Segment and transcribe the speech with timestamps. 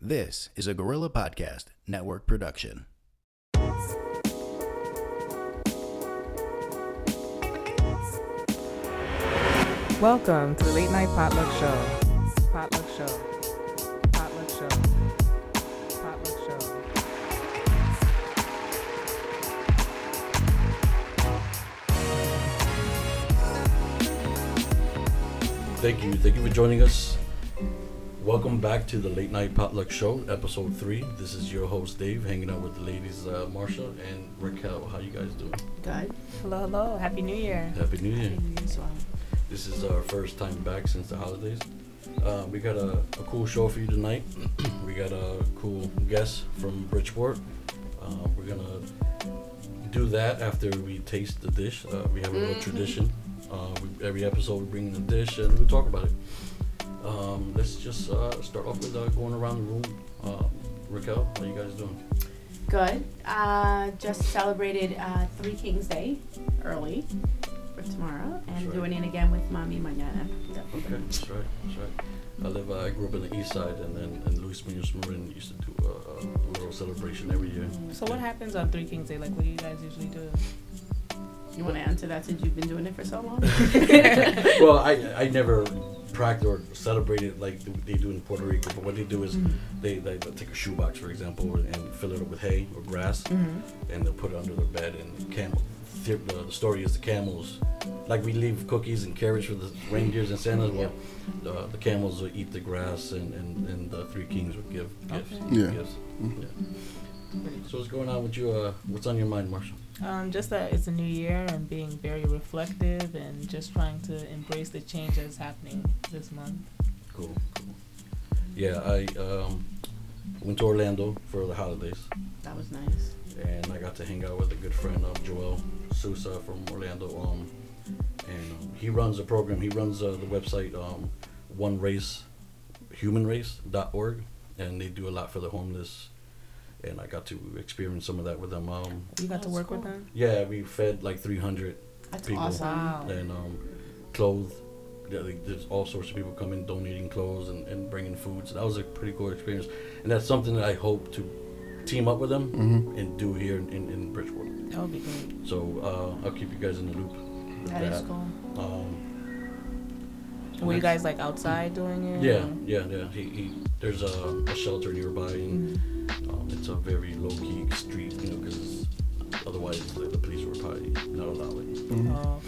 [0.00, 2.86] This is a Gorilla Podcast Network production.
[10.00, 11.76] Welcome to the Late Night Potluck Show.
[12.52, 13.08] Potluck Show.
[14.12, 14.68] Potluck Show.
[16.00, 16.58] Potluck Show.
[25.78, 26.14] Thank you.
[26.14, 27.17] Thank you for joining us.
[28.28, 31.02] Welcome back to the Late Night Potluck Show, episode three.
[31.16, 34.86] This is your host Dave, hanging out with the ladies uh, Marsha and Raquel.
[34.86, 35.54] How you guys doing?
[35.82, 36.12] Good.
[36.42, 36.98] Hello, hello.
[36.98, 37.72] Happy New Year.
[37.78, 38.28] Happy New Year.
[38.28, 38.90] Happy New Year As well.
[39.48, 41.58] This is our first time back since the holidays.
[42.22, 44.22] Uh, we got a, a cool show for you tonight.
[44.86, 47.38] we got a cool guest from Bridgeport.
[48.02, 48.80] Uh, we're gonna
[49.90, 51.86] do that after we taste the dish.
[51.90, 52.60] Uh, we have a little Mhm.
[52.60, 53.10] tradition.
[53.50, 56.12] Uh, we, every episode we bring in a dish and we talk about it.
[57.08, 59.82] Um, let's just uh, start off with uh, going around the room.
[60.24, 60.50] Um,
[60.90, 62.04] Raquel, how you guys doing?
[62.68, 63.02] Good.
[63.24, 66.18] Uh, just celebrated uh, Three Kings Day
[66.64, 67.06] early
[67.74, 68.74] for tomorrow, and right.
[68.74, 70.28] doing it again with mommy mañana.
[70.50, 72.04] Okay, that's right, that's right.
[72.44, 72.70] I live.
[72.70, 75.48] Uh, I grew up in the east side, and then and Luis Munoz Marin used
[75.48, 77.68] to do a, a little celebration every year.
[77.92, 79.16] So, what happens on Three Kings Day?
[79.16, 80.30] Like, what do you guys usually do?
[81.56, 83.40] You want to answer that since you've been doing it for so long?
[84.60, 85.64] well, I I never
[86.18, 88.70] practiced or celebrated like they do in Puerto Rico.
[88.74, 89.32] But what they do is
[89.80, 92.82] they, they they'll take a shoebox, for example, and fill it up with hay or
[92.82, 93.92] grass, Mm-hmm.
[93.92, 94.92] and they'll put it under their bed.
[95.00, 95.62] And camel,
[96.04, 97.60] the, the story is the camels,
[98.08, 100.68] like we leave cookies and carrots for the reindeers and Santa.
[100.80, 100.92] Well,
[101.44, 104.88] the, the camels will eat the grass, and, and, and the three kings would give
[105.08, 105.32] gifts.
[105.34, 105.42] Okay.
[105.60, 105.70] Yeah.
[105.70, 105.94] gifts.
[106.20, 107.50] Yeah.
[107.68, 108.50] So what's going on with you?
[108.50, 109.72] Uh, what's on your mind, Marsha?
[110.04, 114.30] Um, just that it's a new year and being very reflective and just trying to
[114.30, 116.56] embrace the change that's happening this month.
[117.12, 117.74] Cool, cool.
[118.54, 119.64] Yeah, I um,
[120.40, 121.98] went to Orlando for the holidays,
[122.42, 123.14] that was nice.
[123.42, 125.60] and I got to hang out with a good friend, of Joel
[125.92, 127.08] Sousa from Orlando.
[127.20, 127.48] Um,
[128.28, 129.60] and um, he runs a program.
[129.60, 131.10] He runs uh, the website um,
[131.56, 132.22] One Race,
[132.94, 134.24] HumanRace.org,
[134.58, 136.08] and they do a lot for the homeless.
[136.84, 138.68] And I got to experience some of that with them.
[138.68, 140.06] Um, You got to That's work with them?
[140.14, 141.76] yeah, we fed like 300
[142.12, 142.42] That's People.
[142.44, 142.66] awesome.
[142.68, 143.06] Wow.
[143.08, 143.58] and um,
[144.14, 144.52] clothes.
[145.10, 148.46] Yeah, like, there's all sorts of people coming donating clothes and, and bringing food.
[148.46, 149.66] So that was a pretty cool experience,
[150.02, 151.28] and that's something that I hope to
[151.86, 152.98] team up with them Mm-hmm.
[152.98, 154.70] and do here in, in, in Bridgeport.
[154.70, 155.48] That would be great.
[155.48, 155.80] So
[156.22, 157.10] uh, I'll keep you guys in the loop.
[157.12, 158.26] With That is cool.
[158.58, 158.96] Um,
[160.60, 162.22] Were you guys like outside doing it?
[162.22, 163.08] yeah, yeah, yeah.
[163.08, 165.97] He, he there's a, a shelter nearby, and Mhm.
[166.68, 168.86] It's a very low key street, you know, because
[169.46, 171.74] otherwise the, the police would probably not allow it.
[171.88, 172.14] Mm-hmm.
[172.14, 172.40] Oh,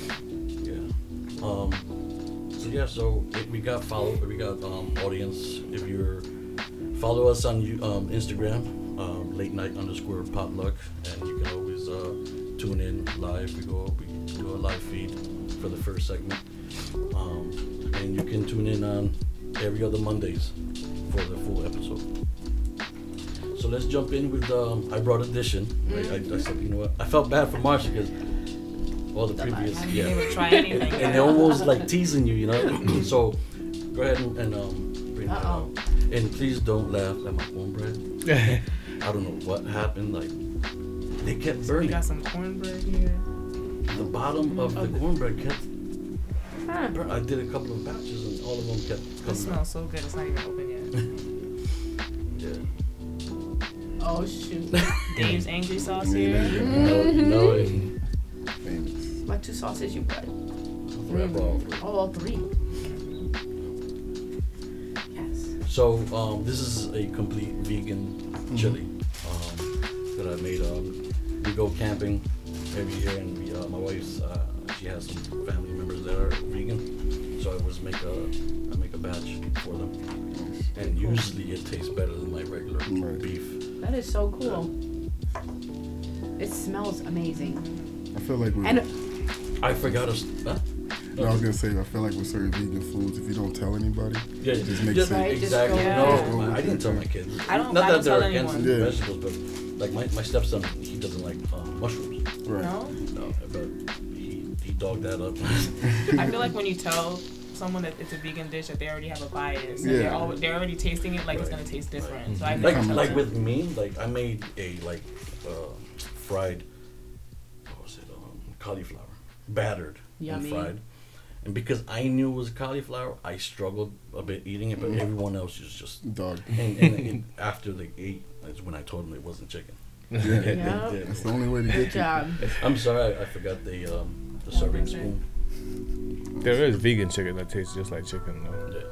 [0.69, 1.47] Yeah.
[1.47, 2.51] Um.
[2.53, 2.85] So yeah.
[2.85, 4.15] So it, we got follow.
[4.17, 5.61] We got um audience.
[5.73, 6.21] If you're
[7.01, 8.61] follow us on um Instagram,
[9.01, 10.75] um, late night underscore potluck,
[11.07, 12.13] and you can always uh
[12.59, 13.57] tune in live.
[13.57, 14.05] We go we
[14.35, 15.13] do a live feed
[15.63, 16.41] for the first segment.
[17.15, 19.17] Um, and you can tune in on
[19.63, 20.53] every other Mondays
[21.11, 22.27] for the full episode.
[23.61, 25.67] So let's jump in with um, I brought addition.
[25.89, 26.07] Right?
[26.13, 26.93] I, I said, you know what?
[26.99, 28.11] I felt bad for Marsha because
[29.15, 29.91] all the The last previous time.
[29.91, 30.93] yeah They would try anything.
[31.03, 33.03] and they're almost like teasing you, you know.
[33.03, 33.35] so
[33.95, 35.49] go ahead and, and um, bring that Uh-oh.
[35.77, 35.79] out.
[36.13, 37.97] And please don't laugh at my cornbread.
[39.03, 40.15] I don't know what happened.
[40.15, 40.31] Like
[41.27, 41.67] they kept burning.
[41.67, 41.91] We burning.
[41.91, 43.15] got some cornbread here.
[43.99, 45.63] The bottom of the Oh, the- cornbread kept.
[46.67, 46.89] Huh.
[46.89, 49.69] burn- I did a couple of batches, and all of them kept It coming smells
[49.69, 50.01] so good.
[50.01, 51.37] It's not even open yet.
[54.11, 54.21] out.
[54.23, 54.27] Yeah.
[54.27, 54.71] Oh shoot.
[55.17, 56.43] Dave's angry sauce Yeah, here.
[56.43, 56.63] yeah.
[56.63, 57.69] You know, you know it.
[58.65, 59.29] Famous.
[59.29, 60.25] what two sauces you put?
[61.11, 61.79] Wrap all three.
[61.83, 62.39] Oh, all three.
[65.15, 65.47] Yes.
[65.69, 68.83] So um, this is a complete vegan chili
[69.29, 69.57] um,
[70.17, 70.61] that I made.
[70.63, 71.11] Um,
[71.45, 72.21] we go camping
[72.77, 74.47] every year, and we, uh, my wife's uh,
[74.79, 78.13] she has some family members that are vegan, so I always make a
[78.73, 79.91] I make a batch for them,
[80.77, 83.21] and usually it tastes better than my regular Right.
[83.23, 83.60] beef.
[83.81, 84.71] That is so cool.
[86.41, 88.13] It smells amazing.
[88.17, 88.67] I feel like we.
[88.67, 88.81] And
[89.63, 90.27] I forgot to.
[90.45, 90.59] Huh?
[91.15, 93.55] no, I was gonna say I feel like with certain vegan foods, if you don't
[93.55, 95.11] tell anybody, Yeah, it just makes sense.
[95.11, 95.83] Right, just exactly.
[95.85, 96.51] go no, with.
[96.51, 97.39] I didn't tell my kids.
[97.49, 98.79] I don't- Not I that don't they're tell against anyone.
[98.81, 98.85] Yeah.
[98.91, 102.25] vegetables, but like my, my stepson, he doesn't like uh, mushrooms.
[102.49, 102.63] right?
[102.63, 102.89] No?
[103.19, 103.67] No, but
[104.15, 105.37] he he dogged that up.
[106.21, 107.21] I feel like when you tell
[107.61, 110.33] someone that it's a vegan dish that they already have a bias and they're, Yeah.
[110.37, 112.27] they're already tasting it like it's gonna taste different.
[112.29, 112.39] Right.
[112.39, 113.17] So I like like them.
[113.17, 115.03] with me, like I made a like
[115.47, 115.73] uh,
[116.29, 116.65] fried
[117.67, 119.13] what was it um, cauliflower,
[119.49, 120.51] battered Yummy.
[120.51, 120.81] and fried,
[121.45, 125.01] and because I knew it was cauliflower, I struggled a bit eating it, but Mm.
[125.01, 126.15] everyone else was just.
[126.15, 126.41] Dog.
[126.49, 129.75] And, and, and after they ate, that's when I told them it wasn't chicken.
[130.11, 130.19] Yeah.
[130.25, 130.93] Yeah.
[130.93, 131.05] Yeah.
[131.07, 132.01] That's the only way to Good get you.
[132.01, 132.29] job.
[132.65, 135.23] I'm sorry, I, I forgot the um, the serving spoon.
[136.43, 138.71] There is vegan chicken that tastes just like chicken though.
[138.73, 138.87] Yeah.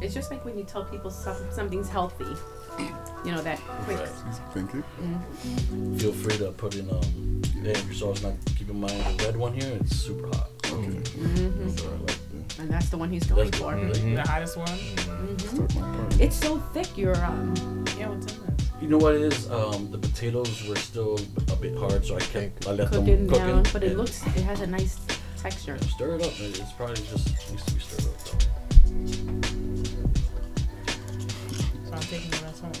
[0.00, 2.26] It's just like when you tell people some, something's healthy.
[3.24, 3.98] You know that quick.
[3.98, 4.08] Right.
[4.52, 4.84] Thank you.
[5.98, 8.22] Feel free to put in um, the angry sauce.
[8.22, 10.50] Now, keep in mind the red one here, it's super hot.
[10.66, 10.88] Okay.
[10.88, 12.18] hmm So I like
[12.58, 13.74] And that's the one he's going That's for.
[13.76, 14.16] good.
[14.16, 15.38] The hottest one.
[15.38, 16.22] Start my party.
[16.24, 16.98] It's so thick.
[16.98, 17.54] Your um.
[17.98, 18.53] Yeah, what's in it?
[18.84, 19.50] You know what it is?
[19.50, 21.18] Um, the potatoes were still
[21.50, 23.46] a bit hard, so I kept I let cooking them cooking.
[23.46, 24.98] down, but it looks it has a nice
[25.38, 25.78] texture.
[25.80, 26.32] Yeah, stir it up.
[26.38, 28.38] It's probably just needs to be stirred up though.
[31.86, 32.72] So I'm taking the rest home.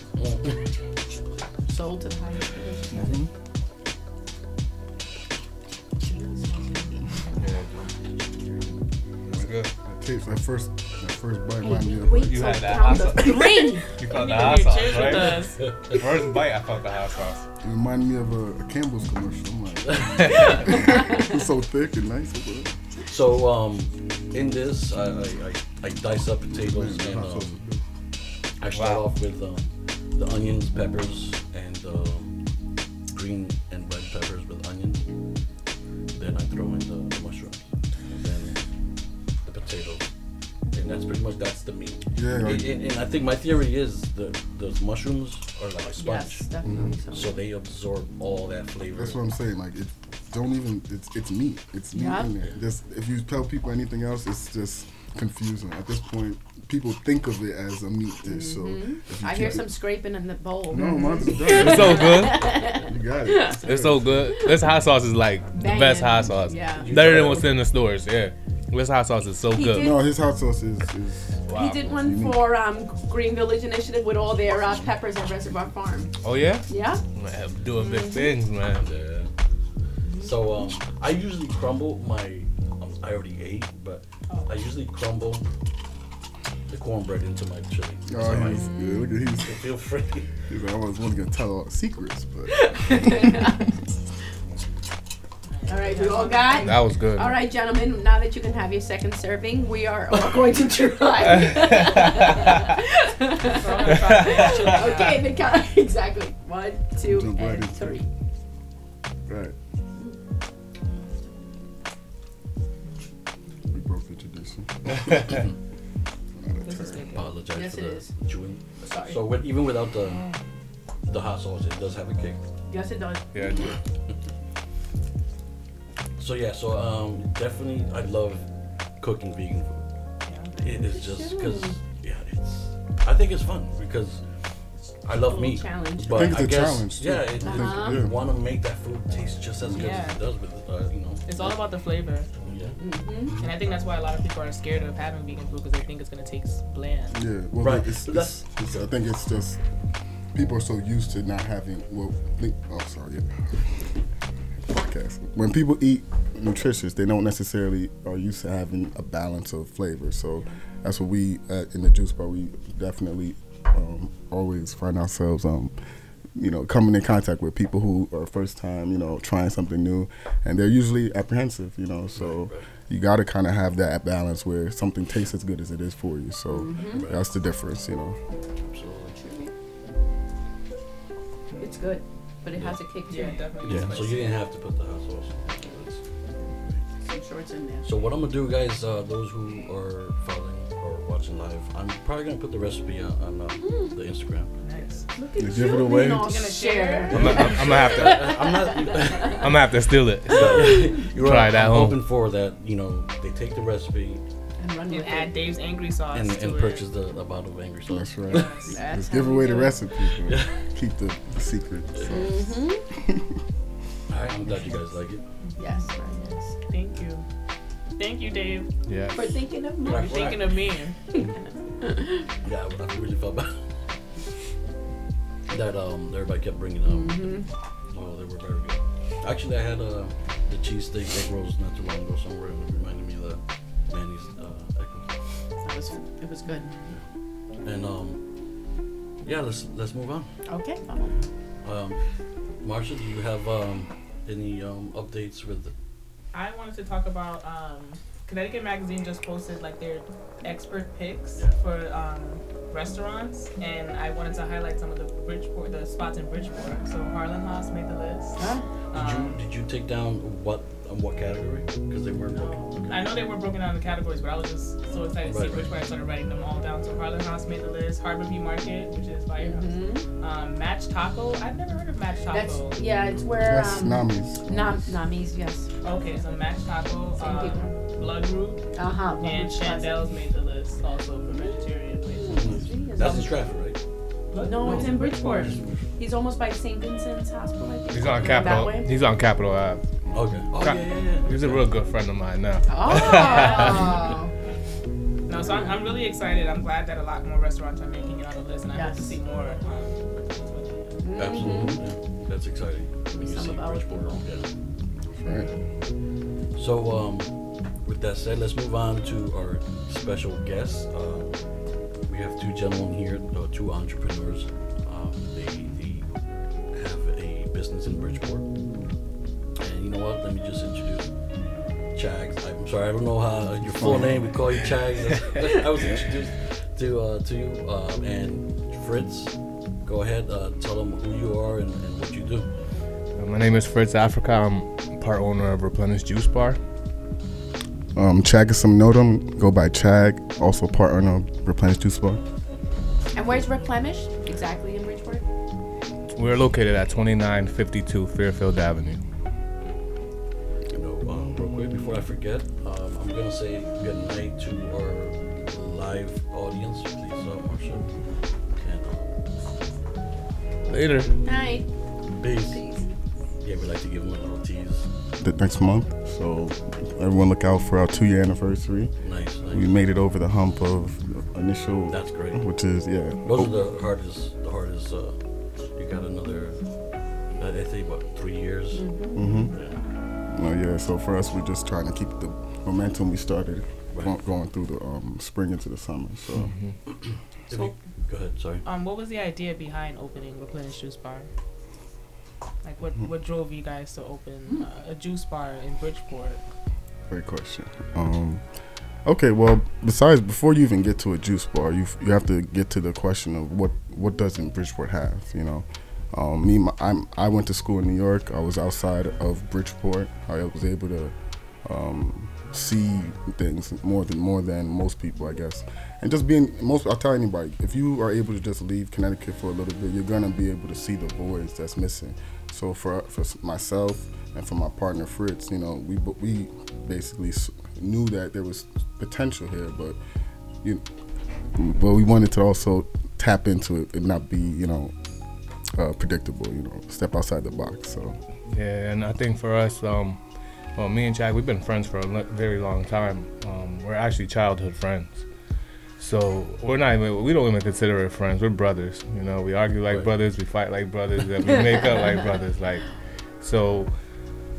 [0.42, 1.72] Mm.
[1.72, 2.72] Sold to the highest bidder.
[3.00, 3.28] Mhm.
[9.32, 9.64] It's good.
[9.64, 10.84] That taste, that first, that
[11.16, 13.12] first bite reminded me of You had that hot sauce.
[13.22, 13.60] three.
[14.00, 15.14] You felt the hot sauce, cheers with right?
[15.14, 15.56] us.
[15.90, 17.46] The first bite, I felt the hot sauce.
[17.64, 19.46] It reminded me of a, a Campbell's commercial.
[19.54, 19.78] I'm like,
[21.34, 22.32] it's so thick and nice.
[23.10, 23.78] So um,
[24.34, 25.52] in this, I, I, I,
[25.84, 27.60] I dice up potatoes man, and um.
[28.62, 29.04] I start Wow.
[29.06, 29.56] off with um,
[30.18, 32.44] the onions, peppers, and um,
[33.14, 34.98] green and red peppers with onions.
[36.18, 36.64] Then I throw
[40.84, 41.96] and that's pretty much that's the meat.
[42.16, 44.28] Yeah, And, and, and I think my theory is the
[44.58, 47.12] those mushrooms are like a Yes, sponge, definitely so.
[47.14, 48.98] so they absorb all that flavor.
[48.98, 49.56] That's what I'm saying.
[49.58, 49.86] Like it,
[50.32, 50.82] don't even.
[50.90, 51.64] It's it's meat.
[51.72, 52.24] It's meat Yeah.
[52.26, 52.52] in there.
[52.60, 54.86] Just if you tell people anything else, it's just
[55.16, 55.72] confusing.
[55.74, 56.36] At this point,
[56.68, 58.46] people think of it as a meat dish.
[58.54, 59.26] So Mm-hmm.
[59.26, 60.74] I hear some it- scraping in the bowl.
[60.76, 61.36] No, mine's done.
[61.40, 62.24] It's so good.
[62.94, 63.64] You got it.
[63.70, 64.34] It's so good.
[64.46, 66.52] This hot sauce is like the best hot sauce.
[66.52, 66.82] Yeah.
[66.92, 68.06] Better than what's in the stores.
[68.06, 68.30] Yeah.
[68.76, 69.76] This hot sauce is so He good.
[69.76, 71.66] did- No, his hot sauce is, is Wow.
[71.66, 75.68] He did one for um, Green Village Initiative with all their uh, peppers at Reservoir
[75.70, 76.10] Farm.
[76.24, 76.60] Oh yeah?
[76.68, 76.98] Yeah.
[77.22, 78.10] Man, doing big Mm-hmm.
[78.10, 78.84] things, man.
[78.90, 80.20] Yeah.
[80.20, 82.40] So um, I usually crumble my.
[82.72, 84.04] Um, I already ate, but
[84.50, 85.36] I usually crumble
[86.70, 87.86] the cornbread into my chili.
[88.16, 89.10] Oh, So I- he's good.
[89.12, 89.44] Look at he's.
[89.60, 90.02] feel free.
[90.48, 92.48] he's like, I was only gonna tell all the secrets, but
[95.74, 96.66] All right, we all got.
[96.66, 97.18] That was good.
[97.18, 98.04] All right, gentlemen.
[98.04, 100.88] Now that you can have your second serving, we are all going to try.
[100.94, 101.00] So
[103.20, 105.66] I'm gonna try the chili okay, the count.
[105.76, 106.26] Exactly.
[106.46, 108.02] One, two, right and into three.
[109.26, 109.50] right.
[113.72, 114.64] We broke the tradition.
[116.66, 117.08] This is good.
[117.12, 118.12] Apologize Yes, for it the is.
[118.28, 118.58] chewing.
[118.84, 119.12] Sorry.
[119.12, 120.10] So with, even without the
[121.10, 122.34] the hot sauce, it does have a kick.
[122.72, 123.16] yes, it does.
[123.34, 123.68] Yeah, dude.
[126.24, 128.34] So yeah, so um, definitely I love
[129.02, 130.66] cooking vegan food.
[130.66, 131.62] It is just because
[132.02, 134.22] yeah, it's I think it's fun because
[135.06, 135.60] I love meat.
[135.60, 136.08] challenge.
[136.08, 137.08] But I think it's I a guess, challenge, too.
[137.08, 138.04] Yeah, it, I think, uh yeah.
[138.06, 141.00] want to make that food taste just as good as it does with uh, you
[141.00, 141.14] know.
[141.28, 142.18] It's all about the flavor,
[142.54, 142.68] Yeah.
[142.68, 145.46] hmm and I think that's why a lot of people are scared of having vegan
[145.48, 147.22] food because they think it's gonna taste bland.
[147.22, 147.86] Yeah, well, Right.
[147.86, 149.58] It's, it's, it's, I think it's just
[150.34, 151.84] people are so used to not having.
[151.90, 153.12] Well, think, oh, sorry.
[153.16, 154.00] Yeah.
[154.94, 155.18] Podcast.
[155.34, 156.02] When people eat
[156.36, 160.12] nutritious, they don't necessarily are used to having a balance of flavor.
[160.12, 160.44] So
[160.82, 162.28] that's what we uh, in the juice bar.
[162.28, 162.48] We
[162.78, 165.44] definitely um, always find ourselves.
[165.44, 165.70] Um,
[166.36, 169.80] you know, coming in contact with people who are first time, you know, trying something
[169.82, 170.08] new,
[170.44, 172.08] and they're usually apprehensive, you know.
[172.08, 172.62] So Right, right.
[172.88, 175.80] you got to kind of have that balance where something tastes as good as it
[175.80, 176.32] is for you.
[176.32, 177.12] So Right.
[177.12, 178.16] that's the difference, you know.
[178.68, 179.48] Absolutely.
[181.62, 182.02] It's good,
[182.44, 183.16] but it has a kick too.
[183.16, 183.74] Yeah, definitely.
[183.76, 183.88] Yeah.
[183.94, 185.24] So you didn't have to put the hot sauce.
[185.86, 187.84] It's- I'm sure in there.
[187.84, 191.86] So what I'm gonna do, guys, uh, those who are following or watching live, I'm
[192.06, 193.46] probably gonna put the recipe on, on uh,
[193.94, 194.46] the Instagram.
[194.68, 195.06] Nice.
[195.18, 196.02] Look at You you give it away?
[196.08, 197.08] being all Gonna share.
[197.14, 198.40] I'm, gonna- I'm gonna have to.
[198.42, 198.68] I'm not.
[198.76, 200.22] I'm gonna have to steal it.
[201.14, 201.50] You're Try right.
[201.52, 201.84] that I'm home.
[201.90, 202.54] hoping for that.
[202.64, 204.18] You know, they take the recipe
[204.64, 205.34] And run And with add it.
[205.34, 206.60] Dave's angry sauce and, to and it.
[206.60, 207.98] purchase the, the bottle of angry sauce.
[207.98, 208.34] That's right.
[208.34, 208.74] Yes.
[208.76, 209.94] That's Just give away the recipe.
[210.28, 211.86] But keep the, the secret.
[211.96, 212.04] So.
[212.04, 213.40] Mhm.
[214.12, 215.20] All right, I'm glad you guys like it.
[215.60, 216.08] Yes, very
[216.40, 216.56] nice.
[216.70, 217.24] Thank you.
[217.98, 218.72] Thank you, Dave.
[218.88, 219.08] Yeah.
[219.08, 219.90] For thinking of me.
[219.90, 220.10] For Right.
[220.10, 220.70] thinking of me.
[222.48, 223.52] Yeah, I I really felt bad.
[225.58, 226.90] that um, everybody kept bringing up.
[226.90, 227.98] Mm-hmm.
[227.98, 229.26] Oh, they were very good.
[229.26, 230.04] Actually, I had uh,
[230.50, 233.38] the cheesesteak egg rolls not too long ago somewhere, and it reminded me of the
[233.94, 235.70] Manny's uh, egg rolls.
[235.70, 235.90] It was,
[236.22, 236.62] it was good.
[237.66, 240.24] And um, yeah, let's let's move on.
[240.50, 240.76] Okay.
[241.68, 241.94] Um,
[242.66, 243.86] Marsha, do you have um,
[244.28, 245.70] any um, updates with the
[246.34, 247.82] I wanted to talk about um,
[248.26, 250.00] Connecticut Magazine just posted like their
[250.44, 251.50] expert picks Yeah.
[251.62, 252.20] for um,
[252.72, 256.88] restaurants, and I wanted to highlight some of the Bridgeport, the spots in Bridgeport.
[256.88, 258.36] So Harlan Haus made the list.
[258.40, 258.60] Huh?
[258.92, 261.62] Did you Um, did you take down what um, what category?
[261.66, 262.92] Because they weren't broken.
[262.92, 265.34] I know they were broken down in categories, but I was just so excited to
[265.34, 265.52] see Right, right.
[265.52, 265.80] Bridgeport.
[265.80, 266.84] I started writing them all down.
[266.84, 268.02] So Harlan Haus made the list.
[268.02, 269.64] Harbor View Market, which is by your house.
[269.64, 270.24] Mhm.
[270.24, 271.34] Um, Match Taco.
[271.36, 272.68] I've never heard of Match Taco.
[272.70, 273.06] That's yeah.
[273.06, 274.40] It's where That's um, Nami's.
[274.50, 275.36] Nam Nami's.
[275.36, 275.68] Yes.
[275.84, 277.70] Okay, so Match Taco, Same uh, people.
[278.00, 279.16] Bloodroot, Uh huh.
[279.24, 282.68] and Chandel's made the list also for vegetarian places.
[282.98, 283.64] That's in Stratford,
[284.36, 284.50] right?
[284.50, 285.46] No, it's in Bridgeport.
[285.98, 286.78] He's almost by St.
[286.80, 287.92] Vincent's Hospital, I think.
[287.92, 288.66] He's on That Capitol.
[288.66, 288.84] way?
[288.86, 289.80] He's on Capitol Ave.
[290.16, 290.40] Okay.
[290.52, 291.28] Oh yeah, yeah, yeah.
[291.28, 292.60] He's a real good friend of mine now.
[292.70, 294.30] Oh.
[295.34, 296.46] No, so I'm, I'm really excited.
[296.46, 298.76] I'm glad that a lot more restaurants are making it on the list, and I
[298.78, 299.50] hope to see more.
[299.50, 299.56] Um,
[301.02, 301.20] Mhm.
[301.20, 301.74] Absolutely.
[301.84, 302.28] Yeah.
[302.28, 302.86] That's exciting.
[303.18, 304.10] When you Some see Bridgeport.
[304.10, 304.22] people.
[305.24, 305.34] Yeah.
[305.34, 306.60] Right.
[306.64, 307.18] So, um,
[307.86, 310.86] with that said, let's move on to our special guest.
[310.90, 311.24] Uh,
[312.12, 314.44] we have two gentlemen here, uh, two entrepreneurs.
[314.94, 316.02] Um, they, they
[316.82, 318.40] have a business in Bridgeport.
[319.84, 320.24] And you know what?
[320.24, 321.08] Let me just introduce
[322.02, 322.48] Chags.
[322.48, 324.22] I'm sorry, I don't know how your full name.
[324.22, 325.62] We call you Chags.
[325.64, 326.30] I was introduced
[326.78, 329.36] to uh, to you um, and Fritz.
[329.84, 332.38] Go ahead, uh, tell them who you are and, and what you do.
[332.38, 334.32] Uh, My name is Fritz Africa.
[334.32, 336.56] I'm part owner of Replenish Juice Bar.
[337.96, 339.38] Um, Chag is some Notum.
[339.38, 340.40] Go by Chag.
[340.40, 342.16] Also part owner of Replenish Juice Bar.
[343.16, 344.06] And where's Replenish?
[344.26, 345.22] Exactly in Bridgeport.
[346.18, 348.96] We're located at 2952 Fairfield Avenue.
[351.58, 354.92] You know, real quick before I forget, um, I'm gonna say good night to our
[355.76, 356.82] live audience.
[356.82, 357.76] Please, uh, Marsha,
[360.64, 361.00] can Later.
[361.14, 361.64] Night.
[361.68, 362.54] uh, peace.
[363.46, 364.86] Yeah, we like to give them a little tease.
[365.22, 365.86] The next month.
[366.18, 366.48] So
[366.98, 368.88] everyone look out for our two year anniversary.
[369.08, 369.54] Nice, nice.
[369.54, 370.90] We made it over the hump of
[371.36, 372.34] initial, That's great.
[372.44, 373.10] which is yeah.
[373.28, 374.42] Those are the hardest.
[374.42, 374.92] The hardest.
[374.92, 375.12] Uh,
[375.78, 376.50] you got another.
[377.42, 378.80] uh, I think what three years.
[378.80, 379.58] Mm-hmm.
[379.58, 379.73] Yeah.
[380.38, 380.76] Well, yeah.
[380.76, 382.28] So for us, we're just trying to keep the
[382.66, 383.64] momentum we started
[383.94, 384.26] Right.
[384.26, 386.08] going through the um, spring into the summer.
[386.16, 386.50] So
[387.50, 387.74] If you-
[388.08, 388.32] go ahead.
[388.40, 388.60] Sorry.
[388.66, 391.20] um, what was the idea behind opening Replenish Juice Bar?
[392.64, 396.28] Like, what what drove you guys to open uh, a juice bar in Bridgeport?
[397.08, 397.64] great question.
[397.94, 398.40] Um,
[399.06, 399.30] okay.
[399.30, 402.68] Well, besides before you even get to a juice bar, you you have to get
[402.70, 405.14] to the question of what what doesn't Bridgeport have.
[405.34, 405.64] You know.
[406.16, 408.32] Um, me, my, I'm, I went to school in New York.
[408.32, 410.08] I was outside of Bridgeport.
[410.28, 411.10] I was able to
[411.70, 413.00] um, see
[413.36, 415.64] things more than more than most people, I guess.
[416.02, 419.34] And just being most, I'll tell anybody, if you are able to just leave Connecticut
[419.36, 422.14] for a little bit, you're gonna be able to see the voids that's missing.
[422.52, 424.06] So for for myself
[424.36, 426.48] and for my partner Fritz, you know, we we
[426.86, 427.32] basically
[427.80, 428.66] knew that there was
[428.98, 429.94] potential here, but
[430.64, 430.80] you,
[431.56, 432.86] but we wanted to also
[433.18, 434.90] tap into it and not be, you know,
[435.78, 436.46] uh, predictable.
[436.48, 437.90] You know, step outside the box.
[437.94, 438.14] So.
[438.56, 440.18] Yeah, and I think for us, um,
[440.76, 443.26] well, me and Chag, we've been friends for a lo- very long time.
[443.46, 445.24] Um, we're actually childhood friends.
[445.98, 448.42] So we're not even, we don't even consider it friends.
[448.42, 449.02] We're brothers.
[449.14, 450.04] You know, we argue like Right.
[450.04, 452.60] brothers, we fight like brothers, and we make up like brothers.
[452.60, 452.80] Like,
[453.40, 453.86] so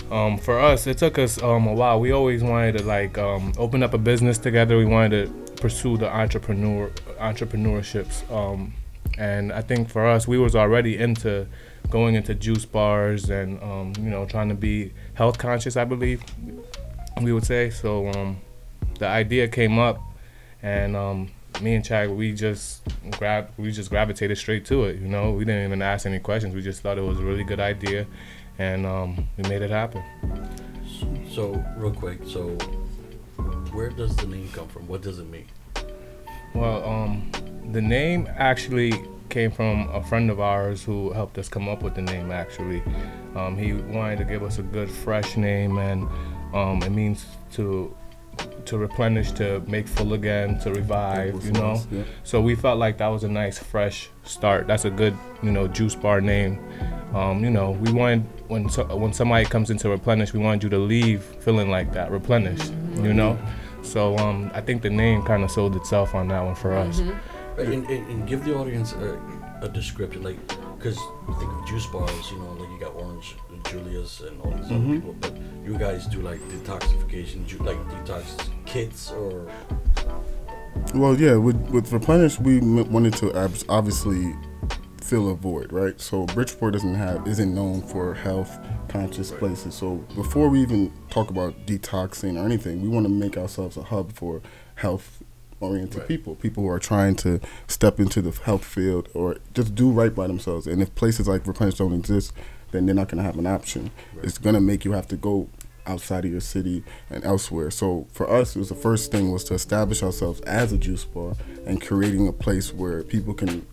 [0.10, 2.00] um, for us, it took us um, a while.
[2.00, 4.77] We always wanted to like um, open up a business together.
[4.77, 8.29] We wanted to pursue the entrepreneur entrepreneurships.
[9.17, 11.48] And I think for us, we was already into
[11.89, 15.77] going into juice bars and um, you know trying to be health conscious.
[15.77, 16.24] I believe
[17.22, 17.69] we would say.
[17.69, 18.38] So um,
[19.00, 20.00] the idea came up,
[20.62, 21.31] and um,
[21.62, 22.81] me and Chag, we just
[23.12, 25.00] grab, we just gravitated straight to it.
[25.00, 26.53] You know, we didn't even ask any questions.
[26.55, 28.05] We just thought it was a really good idea,
[28.57, 30.03] and um, we made it happen.
[31.29, 32.19] So real quick.
[32.25, 32.50] So
[33.72, 34.88] where does the name come from?
[34.88, 35.48] What does it mean?
[36.56, 37.32] Well, um,
[37.72, 38.94] the name actually
[39.30, 42.32] came from a friend of ours who helped us come up with the name.
[42.32, 42.82] Actually,
[43.36, 46.08] um, he wanted to give us a good, fresh name, and
[46.54, 47.96] um, it means to
[48.66, 51.44] to replenish, to make full again, to revive.
[51.46, 51.82] You know.
[51.92, 52.04] Yeah.
[52.24, 54.68] So we felt like that was a nice, fresh start.
[54.68, 56.60] That's a good, you know, juice bar name.
[57.14, 60.64] Um, you know, we wanted when so, when somebody comes in to replenish, we wanted
[60.64, 62.72] you to leave feeling like that, replenished.
[63.02, 63.38] You know.
[63.86, 67.01] So um, I think the name kind of sold itself on that one for us.
[67.01, 69.20] Right, and, and, and give the audience a,
[69.62, 70.38] a description, like,
[70.77, 73.36] because you think of juice bars, you know, like you got Orange
[73.70, 78.50] Julius and all these other people, but you guys do like detoxification, ju- like detox
[78.65, 79.48] kits or
[80.94, 83.34] Well, yeah, with with replenish, we wanted to
[83.70, 84.36] obviously
[85.01, 86.00] fill a void, right?
[86.00, 88.60] So Bridgeport doesn't have isn't known for health
[88.96, 89.75] conscious places.
[89.75, 93.84] So before we even talk about detoxing or anything, we want to make ourselves a
[93.84, 94.42] hub for
[94.75, 95.24] health
[95.62, 96.08] oriented Right.
[96.08, 100.14] people, people who are trying to step into the health field or just do right
[100.14, 100.68] by themselves.
[100.68, 102.34] And if places like Replenish don't exist,
[102.72, 103.92] then they're not going to have an option.
[104.22, 105.48] It's going to make you have to go
[105.88, 107.72] outside of your city and elsewhere.
[107.72, 111.06] So for us, it was the first thing was to establish ourselves as a juice
[111.06, 111.34] bar
[111.66, 113.66] and creating a place where people can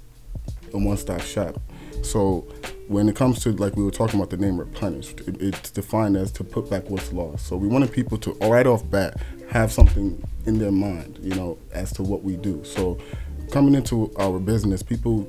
[0.72, 1.60] a one-stop shop.
[2.02, 2.46] So
[2.88, 6.16] when it comes to like we were talking about the name replenished, it, it's defined
[6.16, 7.46] as to put back what's lost.
[7.46, 11.58] So we wanted people to right off bat have something in their mind, you know,
[11.72, 12.64] as to what we do.
[12.64, 12.98] So
[13.50, 15.26] coming into our business, people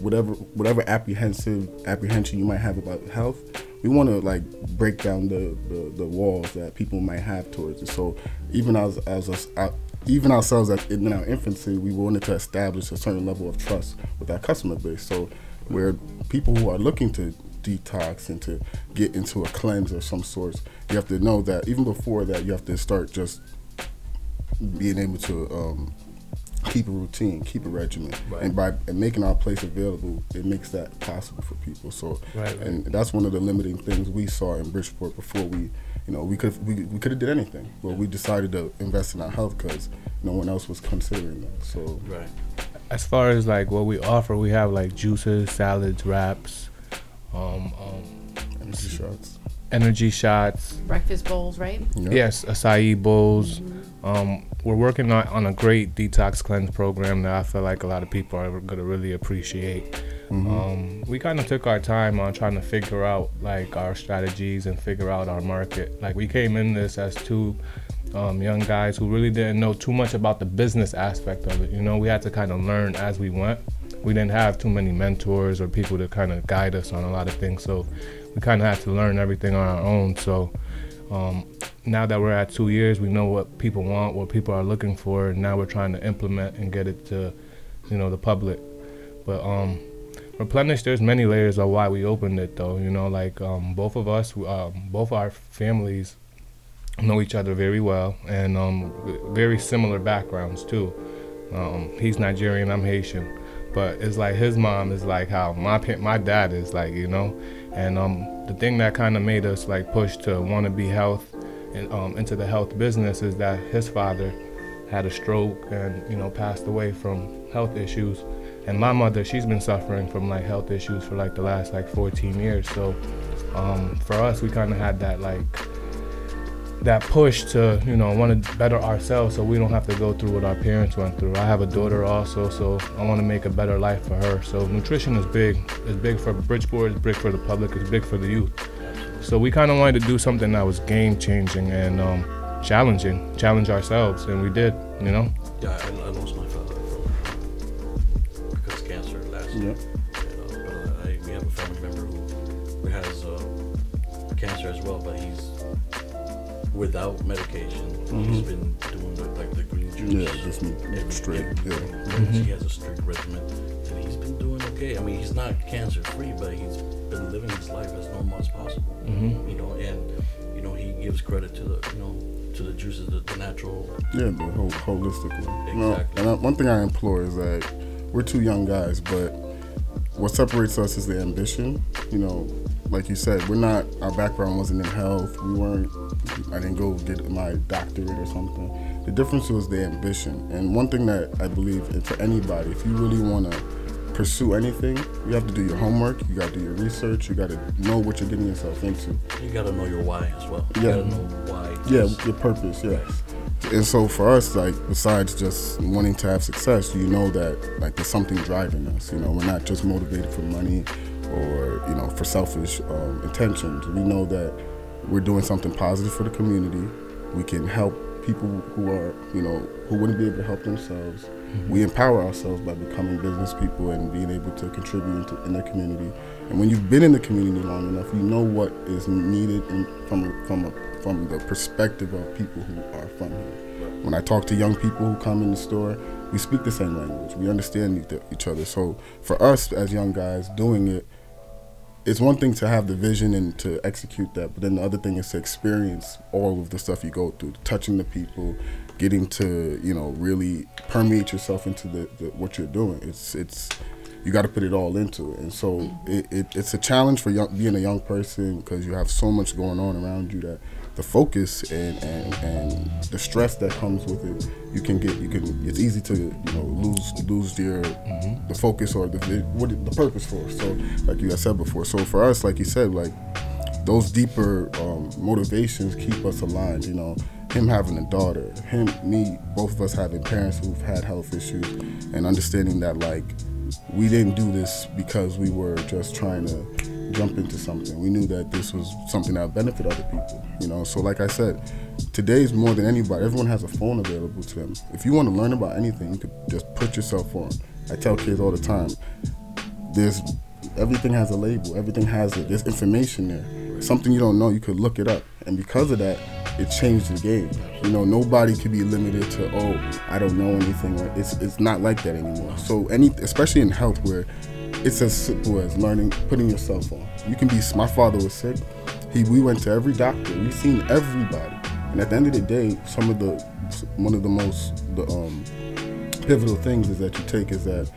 [0.00, 3.38] whatever whatever apprehensive apprehension you might have about health,
[3.82, 4.42] we want to like
[4.76, 7.88] break down the, the, the walls that people might have towards it.
[7.88, 8.16] So
[8.52, 9.70] even as as us, uh,
[10.06, 14.30] even ourselves in our infancy, we wanted to establish a certain level of trust with
[14.30, 15.02] our customer base.
[15.02, 15.28] So
[15.68, 15.94] where
[16.28, 18.60] people who are looking to detox and to
[18.94, 20.56] get into a cleanse of some sort,
[20.90, 23.40] you have to know that even before that, you have to start just
[24.78, 25.94] being able to um,
[26.70, 28.42] keep a routine, keep a regimen, Right.
[28.42, 31.90] and by and making our place available, it makes that possible for people.
[31.90, 32.60] So, Right, right.
[32.66, 35.58] and that's one of the limiting things we saw in Bridgeport before we,
[36.06, 39.14] you know, we could we, we could have did anything, but we decided to invest
[39.14, 39.88] in our health because
[40.22, 41.64] no one else was considering that.
[41.64, 42.28] So, Right.
[42.90, 46.70] As far as like what we offer, we have like juices, salads, wraps,
[47.34, 48.02] um, um,
[48.62, 49.38] energy shots.
[49.72, 50.72] energy shots.
[50.86, 51.80] Breakfast bowls, right?
[51.94, 52.10] Yeah.
[52.10, 53.60] Yes, acai bowls.
[54.02, 57.86] Um, we're working on, on a great detox cleanse program that I feel like a
[57.86, 60.02] lot of people are gonna really appreciate.
[60.30, 64.66] Um, we kind of took our time on trying to figure out like our strategies
[64.66, 66.00] and figure out our market.
[66.02, 67.56] Like we came in this as two
[68.14, 71.70] um, young guys who really didn't know too much about the business aspect of it.
[71.70, 73.60] You know, we had to kind of learn as we went.
[74.02, 77.10] We didn't have too many mentors or people to kind of guide us on a
[77.10, 77.86] lot of things, so
[78.34, 80.16] we kind of had to learn everything on our own.
[80.16, 80.52] So
[81.10, 81.46] um,
[81.84, 84.96] now that we're at two years, we know what people want, what people are looking
[84.96, 87.32] for, and now we're trying to implement and get it to,
[87.90, 88.60] you know, the public.
[89.26, 89.80] But um,
[90.38, 92.78] replenish, there's many layers of why we opened it, though.
[92.78, 96.16] You know, like um, both of us, um, both our families
[97.02, 98.92] know each other very well, and um,
[99.32, 100.92] very similar backgrounds too.
[101.52, 103.38] Um, he's Nigerian, I'm Haitian,
[103.72, 107.38] but it's like his mom is like how my my dad is like, you know.
[107.72, 110.88] And um, the thing that kind of made us like push to want to be
[110.88, 111.34] health
[111.74, 114.32] and um, into the health business is that his father
[114.90, 118.24] had a stroke and you know passed away from health issues,
[118.66, 121.88] and my mother she's been suffering from like health issues for like the last like
[121.88, 122.68] 14 years.
[122.70, 122.94] So
[123.54, 125.42] um, for us, we kind of had that like
[126.82, 130.12] that push to you know want to better ourselves so we don't have to go
[130.12, 131.34] through what our parents went through.
[131.36, 134.42] I have a daughter also so i want to make a better life for her.
[134.42, 138.04] So nutrition is big it's big for bridgeport it's big for the public it's big
[138.04, 138.52] for the youth.
[139.20, 142.24] So we kind of wanted to do something that was game changing and um,
[142.62, 145.32] challenging challenge ourselves and we did you know?
[145.60, 146.74] Yeah, I, I lost my father.
[146.74, 149.62] From because cancer last Yeah.
[149.62, 149.74] year.
[149.76, 150.46] You know,
[150.94, 152.16] but I, we have a family member who,
[152.82, 153.42] who has uh,
[154.36, 155.37] cancer as well, but he's
[156.78, 157.90] without medication.
[158.24, 160.00] He's been doing the, like the green juice.
[160.10, 160.20] Mm-hmm.
[160.20, 161.40] Yeah, just every- straight.
[161.46, 162.30] every- Yeah.
[162.30, 163.42] He has a strict regimen,
[163.90, 164.96] and he's been doing okay.
[164.96, 166.76] I mean, he's not cancer free, but he's
[167.10, 168.96] been living his life as normal as possible.
[169.06, 169.50] Mhm.
[169.50, 169.98] You know, and
[170.54, 172.14] you know he gives credit to the you know
[172.54, 173.88] to the juices, the, the natural.
[174.14, 175.74] Yeah, the whole holistically.
[175.74, 176.20] No, Exactly.
[176.22, 177.62] and I, one thing I implore is that
[178.12, 179.30] we're two young guys, but
[180.16, 181.84] what separates us is the ambition.
[182.10, 182.48] You know,
[182.90, 183.84] like you said, we're not.
[184.00, 185.40] Our background wasn't in health.
[185.42, 185.90] We weren't.
[186.52, 189.02] I didn't go get my doctorate or something.
[189.04, 190.48] The difference was the ambition.
[190.52, 193.58] And one thing that I believe for anybody, if you really want to
[194.14, 194.96] pursue anything,
[195.26, 196.20] you have to do your homework.
[196.28, 197.28] You got to do your research.
[197.28, 199.16] You got to know what you're getting yourself into.
[199.42, 200.66] You gotta know your why as well.
[200.76, 200.90] You Yeah.
[200.96, 201.76] gotta know why.
[201.88, 203.22] Yeah, your purpose, yes.
[203.72, 207.96] And so for us, like besides just wanting to have success, you know that like
[207.96, 209.12] there's something driving us.
[209.12, 210.84] You know, we're not just motivated for money
[211.32, 213.86] or you know for selfish um, intentions.
[213.86, 214.52] We know that
[215.08, 216.86] we're doing something positive for the community.
[217.34, 221.28] We can help people who are you know who wouldn't be able to help themselves.
[221.68, 226.12] We empower ourselves by becoming business people and being able to contribute in the community.
[226.50, 229.86] And when you've been in the community long enough, you know what is needed in,
[230.08, 233.68] from from a, from the perspective of people who are from here.
[234.02, 235.98] When I talk to young people who come in the store,
[236.32, 237.34] we speak the same language.
[237.34, 238.64] We understand each other.
[238.64, 241.06] So for us as young guys doing it,
[242.08, 244.96] it's one thing to have the vision and to execute that, but then the other
[244.96, 248.56] thing is to experience all of the stuff you go through, touching the people,
[248.96, 253.00] getting to you know really permeate yourself into the, the what you're doing.
[253.02, 253.68] It's it's
[254.24, 255.38] you got to put it all into it.
[255.38, 258.94] And so it, it, it's a challenge for young, being a young person because you
[258.94, 260.60] have so much going on around you that
[260.98, 265.28] the focus and, and, and the stress that comes with it, you can get you
[265.28, 269.18] can it's easy to you know lose lose your the focus or the
[269.54, 270.50] what the purpose for.
[270.50, 273.12] So like you had said before, so for us, like you said, like
[273.86, 276.84] those deeper um, motivations keep us aligned.
[276.84, 277.16] You know,
[277.52, 281.64] him having a daughter, him, me, both of us having parents who've had health issues,
[282.12, 283.24] and understanding that like
[283.92, 286.77] we didn't do this because we were just trying to
[287.12, 287.98] jump into something.
[288.00, 290.46] We knew that this was something that would benefit other people.
[290.60, 291.60] You know, so like I said,
[292.12, 293.24] today's more than anybody.
[293.24, 294.74] Everyone has a phone available to them.
[294.92, 297.50] If you want to learn about anything, you could just put yourself on.
[297.90, 298.90] I tell kids all the time,
[299.94, 300.20] there's
[300.76, 304.60] everything has a label everything has it there's information there something you don't know you
[304.60, 306.18] could look it up and because of that
[306.58, 307.50] it changed the game
[307.82, 311.80] you know nobody could be limited to oh i don't know anything it's it's not
[311.80, 314.26] like that anymore so any especially in health where
[314.84, 317.06] it's as simple as learning putting yourself on.
[317.28, 318.56] You can be my father was sick
[319.12, 321.56] he we went to every doctor we seen everybody.
[321.92, 323.32] And at the end of the day some of the
[323.96, 325.44] one of the most the um
[326.26, 327.90] pivotal things is that you take is that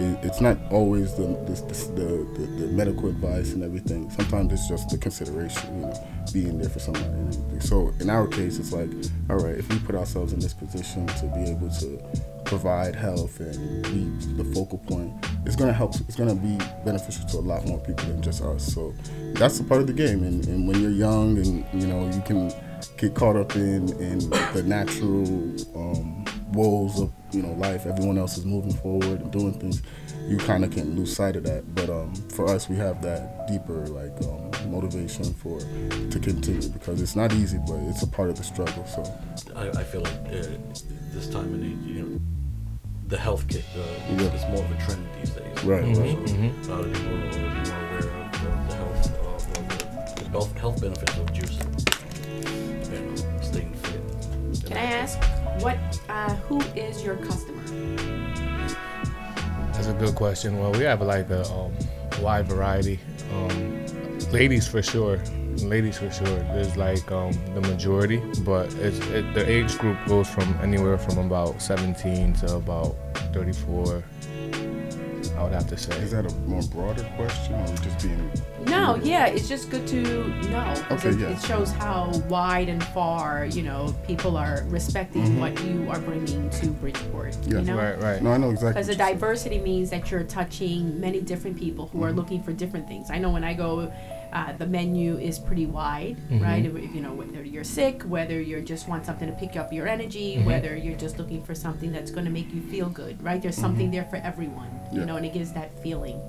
[0.00, 1.54] it, it's not always the the,
[1.94, 4.10] the the the medical advice and everything.
[4.10, 7.60] Sometimes it's just the consideration, you know, being there for somebody and everything.
[7.60, 8.90] So in our case, it's like,
[9.28, 12.02] all right, if we put ourselves in this position to be able to
[12.44, 15.12] provide health and be the focal point,
[15.44, 15.94] it's gonna help.
[16.08, 18.72] It's gonna be beneficial to a lot more people than just us.
[18.72, 18.94] So
[19.34, 20.24] that's a part of the game.
[20.24, 22.52] And, and when you're young and you know you can
[22.96, 24.18] get caught up in in
[24.54, 25.26] the natural
[25.76, 26.19] um,
[26.52, 27.86] woes of you know life.
[27.86, 29.82] Everyone else is moving forward and doing things.
[30.28, 31.74] You kind of can lose sight of that.
[31.74, 37.00] But um, for us, we have that deeper like um, motivation for to continue because
[37.02, 38.86] it's not easy, but it's a part of the struggle.
[38.86, 39.02] So
[39.56, 40.46] I, I feel like uh,
[41.12, 42.20] this time in age, you know,
[43.08, 43.80] the health kit uh,
[44.14, 44.32] Yeah.
[44.34, 45.64] is more of a trend these days.
[45.64, 46.16] Right, So right.
[46.16, 50.58] A lot of people are more aware of, of the health, uh, the, the health,
[50.58, 51.70] health benefits of juicing
[52.92, 54.66] and staying fit.
[54.66, 55.18] Can I ask
[55.62, 57.62] what uh, who is your customer?
[59.72, 60.58] That's a good question.
[60.58, 61.72] Well, we have like a um,
[62.20, 62.98] wide variety.
[63.32, 63.86] Um,
[64.32, 65.18] ladies for sure.
[65.62, 66.38] Ladies for sure.
[66.54, 71.18] There's like um, the majority, but it's it, the age group goes from anywhere from
[71.18, 72.96] about 17 to about
[73.32, 74.02] 34.
[75.40, 75.96] I would have to say.
[76.02, 78.30] is that a more broader question or just being?
[78.66, 80.02] No, yeah, it's just good to
[80.50, 80.74] know.
[80.86, 81.28] 'cause Okay, it, yeah.
[81.30, 86.50] it shows how wide and far, you know, people are respecting what you are bringing
[86.50, 87.32] to Bridgeport.
[87.32, 87.52] Mm-hmm.
[87.52, 87.58] Yeah.
[87.60, 87.76] You know?
[87.78, 88.22] Right, right.
[88.22, 88.72] No, I know exactly.
[88.74, 89.14] Because the what saying.
[89.14, 92.06] diversity means that you're touching many different people who Mm-hmm.
[92.08, 93.10] are looking for different things.
[93.10, 93.90] I know when I go,
[94.32, 96.42] uh, the menu is pretty wide, Mm-hmm.
[96.42, 96.64] right?
[96.94, 100.36] You know, whether you're sick, whether you just want something to pick up your energy,
[100.36, 100.46] Mm-hmm.
[100.46, 103.40] whether you're just looking for something that's going to make you feel good, right?
[103.42, 104.94] There's something there for everyone, Mm-hmm.
[104.94, 105.00] Yeah.
[105.00, 106.20] you know, and it gives that feeling.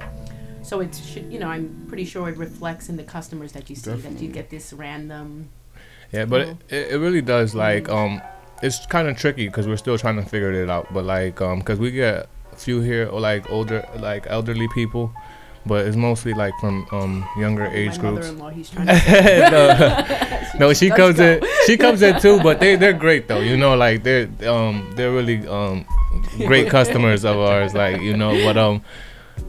[0.63, 3.75] So it should, you know, I'm pretty sure it reflects in the customers that you
[3.75, 5.49] see that you get this random.
[6.11, 8.21] Yeah, but it, it really does like um,
[8.61, 10.93] it's kind of tricky because we're still trying to figure it out.
[10.93, 15.11] But like um, because we get a few here or like older like elderly people,
[15.65, 18.31] but it's mostly like from um younger age my groups.
[18.31, 19.49] mother-in-law, he's trying to.
[19.51, 21.23] no, no, she Let's comes go.
[21.23, 21.43] in.
[21.65, 23.39] She comes in too, but they they're great though.
[23.39, 25.85] You know, like they're um they're really um
[26.45, 27.73] great customers of ours.
[27.73, 28.81] Like you know, but um,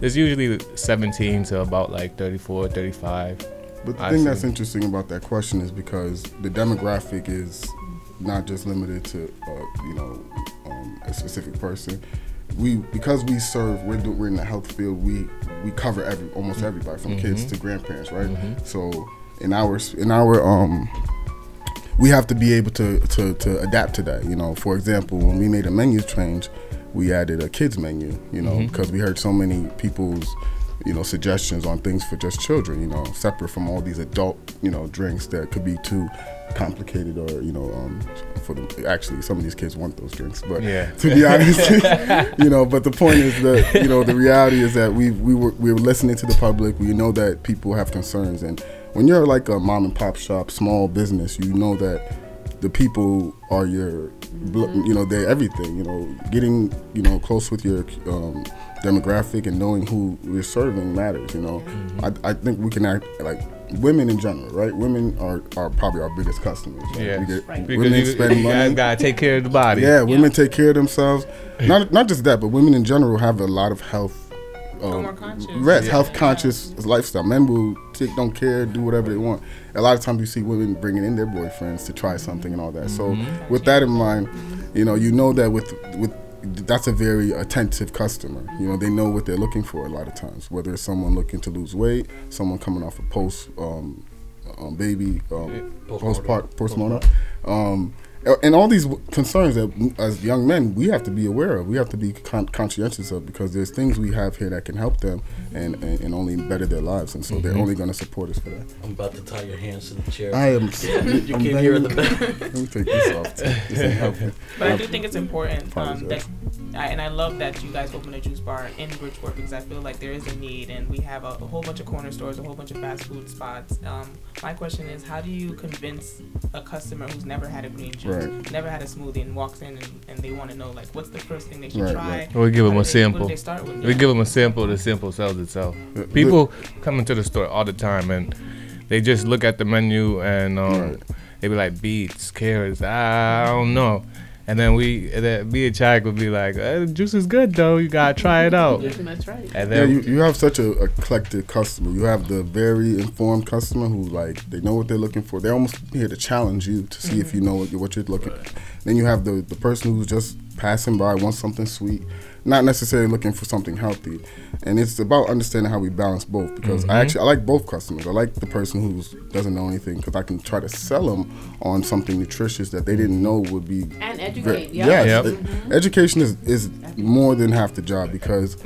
[0.00, 3.38] it's usually 17 to about like 34, 35.
[3.84, 7.64] But the I thing that's interesting about that question is because the demographic is
[8.20, 10.24] not just limited to uh, you know
[10.66, 12.00] um, a specific person.
[12.58, 15.02] We because we serve we're do, we're in the health field.
[15.02, 15.28] We
[15.64, 17.54] we cover every almost everybody from kids mm-hmm.
[17.54, 18.28] to grandparents, right?
[18.28, 18.64] Mm-hmm.
[18.64, 19.08] So
[19.40, 20.88] in our in our um
[21.98, 24.24] we have to be able to, to to adapt to that.
[24.24, 26.48] You know, for example, when we made a menu change,
[26.94, 28.18] we added a kids menu.
[28.32, 28.66] You know, mm-hmm.
[28.66, 30.26] because we heard so many people's
[30.86, 32.80] you know suggestions on things for just children.
[32.80, 36.08] You know, separate from all these adult you know drinks that could be too
[36.54, 38.00] complicated or you know um,
[38.44, 38.68] for them.
[38.86, 40.90] Actually, some of these kids want those drinks, but Yeah.
[40.98, 41.70] to be honest,
[42.38, 42.64] you know.
[42.66, 45.72] But the point is that you know the reality is that we we were we
[45.72, 46.78] were listening to the public.
[46.78, 48.60] We know that people have concerns, and
[48.92, 52.14] when you're like a mom and pop shop, small business, you know that
[52.60, 55.76] the people are your, bl- you know, they're everything.
[55.78, 58.44] You know, getting you know close with your um,
[58.82, 61.34] demographic and knowing who we're serving matters.
[61.34, 61.62] You know,
[62.02, 63.40] I, I think we can act like
[63.80, 64.74] women in general, right?
[64.74, 66.82] Women are, are probably our biggest customers.
[66.94, 67.00] right?
[67.06, 67.66] Yeah, we get, Right.
[67.66, 68.54] women you, spend you money.
[68.54, 69.82] guys gotta take care of the body.
[69.82, 71.26] Yeah, women take care of themselves.
[71.62, 74.18] Not not just that, but women in general have a lot of health.
[74.82, 75.46] Um, more conscious.
[75.52, 75.90] Right, Yeah.
[75.92, 77.22] health conscious lifestyle.
[77.22, 79.40] Men will take, don't care, do whatever they want.
[79.76, 82.60] A lot of times you see women bringing in their boyfriends to try something and
[82.60, 82.90] all that.
[82.90, 83.16] So
[83.48, 84.28] with that in mind,
[84.74, 88.44] you know, you know that with with that's a very attentive customer.
[88.58, 90.50] You know, they know what they're looking for a lot of times.
[90.50, 94.04] Whether it's someone looking to lose weight, someone coming off a post um,
[94.58, 97.08] um, baby um, postpartum, postmortem,
[97.44, 97.94] um,
[98.42, 101.66] and all these concerns that as young men we have to be aware of.
[101.66, 104.76] We have to be con- conscientious of because there's things we have here that can
[104.76, 105.22] help them
[105.54, 108.38] and, and, and only better their lives, and so they're only going to support us
[108.38, 108.66] for that.
[108.84, 110.34] I'm about to tie your hands to the chair.
[110.34, 110.70] I am.
[110.82, 112.40] you you I'm came here in the very- back.
[112.40, 113.34] Let me take this off.
[113.34, 113.44] Too.
[113.68, 114.32] This ain't helping.
[114.58, 116.26] But I do think it's important um, that,
[116.74, 119.80] and I love that you guys open a juice bar in Bridgeport because I feel
[119.80, 122.38] like there is a need, and we have a, a whole bunch of corner stores,
[122.38, 123.78] a whole bunch of fast food spots.
[123.84, 124.08] Um,
[124.42, 126.22] my question is, how do you convince
[126.54, 128.52] a customer who's never had a green juice, Right.
[128.52, 131.08] never had a smoothie, and walks in and, and they want to know like what's
[131.10, 132.08] the first thing they should Right, try?
[132.18, 132.34] right.
[132.34, 133.20] We give them do a they- What sample.
[133.20, 133.84] do they start with?
[133.84, 134.66] We give them a sample.
[134.66, 135.74] The sample sells itself.
[135.96, 138.34] Uh, People come into the store all the time and
[138.88, 141.02] they just look at the menu and um, Right.
[141.40, 142.82] they be like beets, carrots.
[142.82, 144.04] I don't know.
[144.52, 147.26] And then we, and then me and Chag would be like, uh, "The juice is
[147.26, 147.78] good though.
[147.78, 149.38] You gotta try it out." That's right.
[149.44, 151.90] And Yeah, then you, you have such a eclectic customer.
[151.90, 155.40] You have the very informed customer who like they know what they're looking for.
[155.40, 158.04] They're almost here to challenge you to see if you know what you're, what you're
[158.04, 158.34] looking.
[158.84, 162.02] Then you have the the person who's just passing by wants something sweet,
[162.44, 164.20] not necessarily looking for something healthy.
[164.64, 168.06] And it's about understanding how we balance both because I actually I like both customers.
[168.06, 171.30] I like the person who doesn't know anything because I can try to sell them
[171.62, 174.72] on something nutritious that they didn't know would be And Ve- educate.
[174.72, 174.86] Yeah.
[174.86, 175.34] Yes, Yep.
[175.34, 178.56] e- education is, is more than half the job because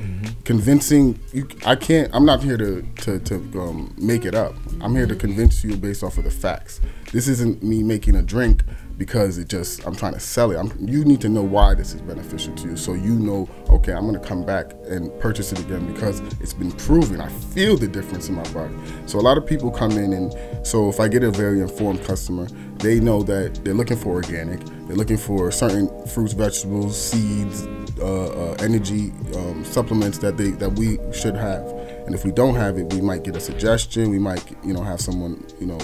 [0.44, 1.46] convincing you.
[1.64, 2.10] I can't.
[2.14, 4.54] I'm not here to to, to um, make it up.
[4.80, 6.80] I'm here to convince you based off of the facts.
[7.12, 8.62] This isn't me making a drink
[8.96, 10.56] because it just I'm trying to sell it.
[10.56, 13.48] I'm, you need to know why this is beneficial to you, so you know.
[13.68, 17.20] Okay, I'm gonna come back and purchase it again because it's been proven.
[17.20, 18.74] I feel the difference in my body.
[19.06, 20.34] So a lot of people come in and
[20.66, 22.46] so if I get a very informed customer,
[22.78, 24.60] they know that they're looking for organic.
[24.86, 27.66] They're looking for certain fruits, vegetables, seeds,
[28.00, 31.64] uh, uh, energy um, supplements that they that we should have.
[32.06, 34.10] And if we don't have it, we might get a suggestion.
[34.10, 35.78] We might, you know, have someone, you know,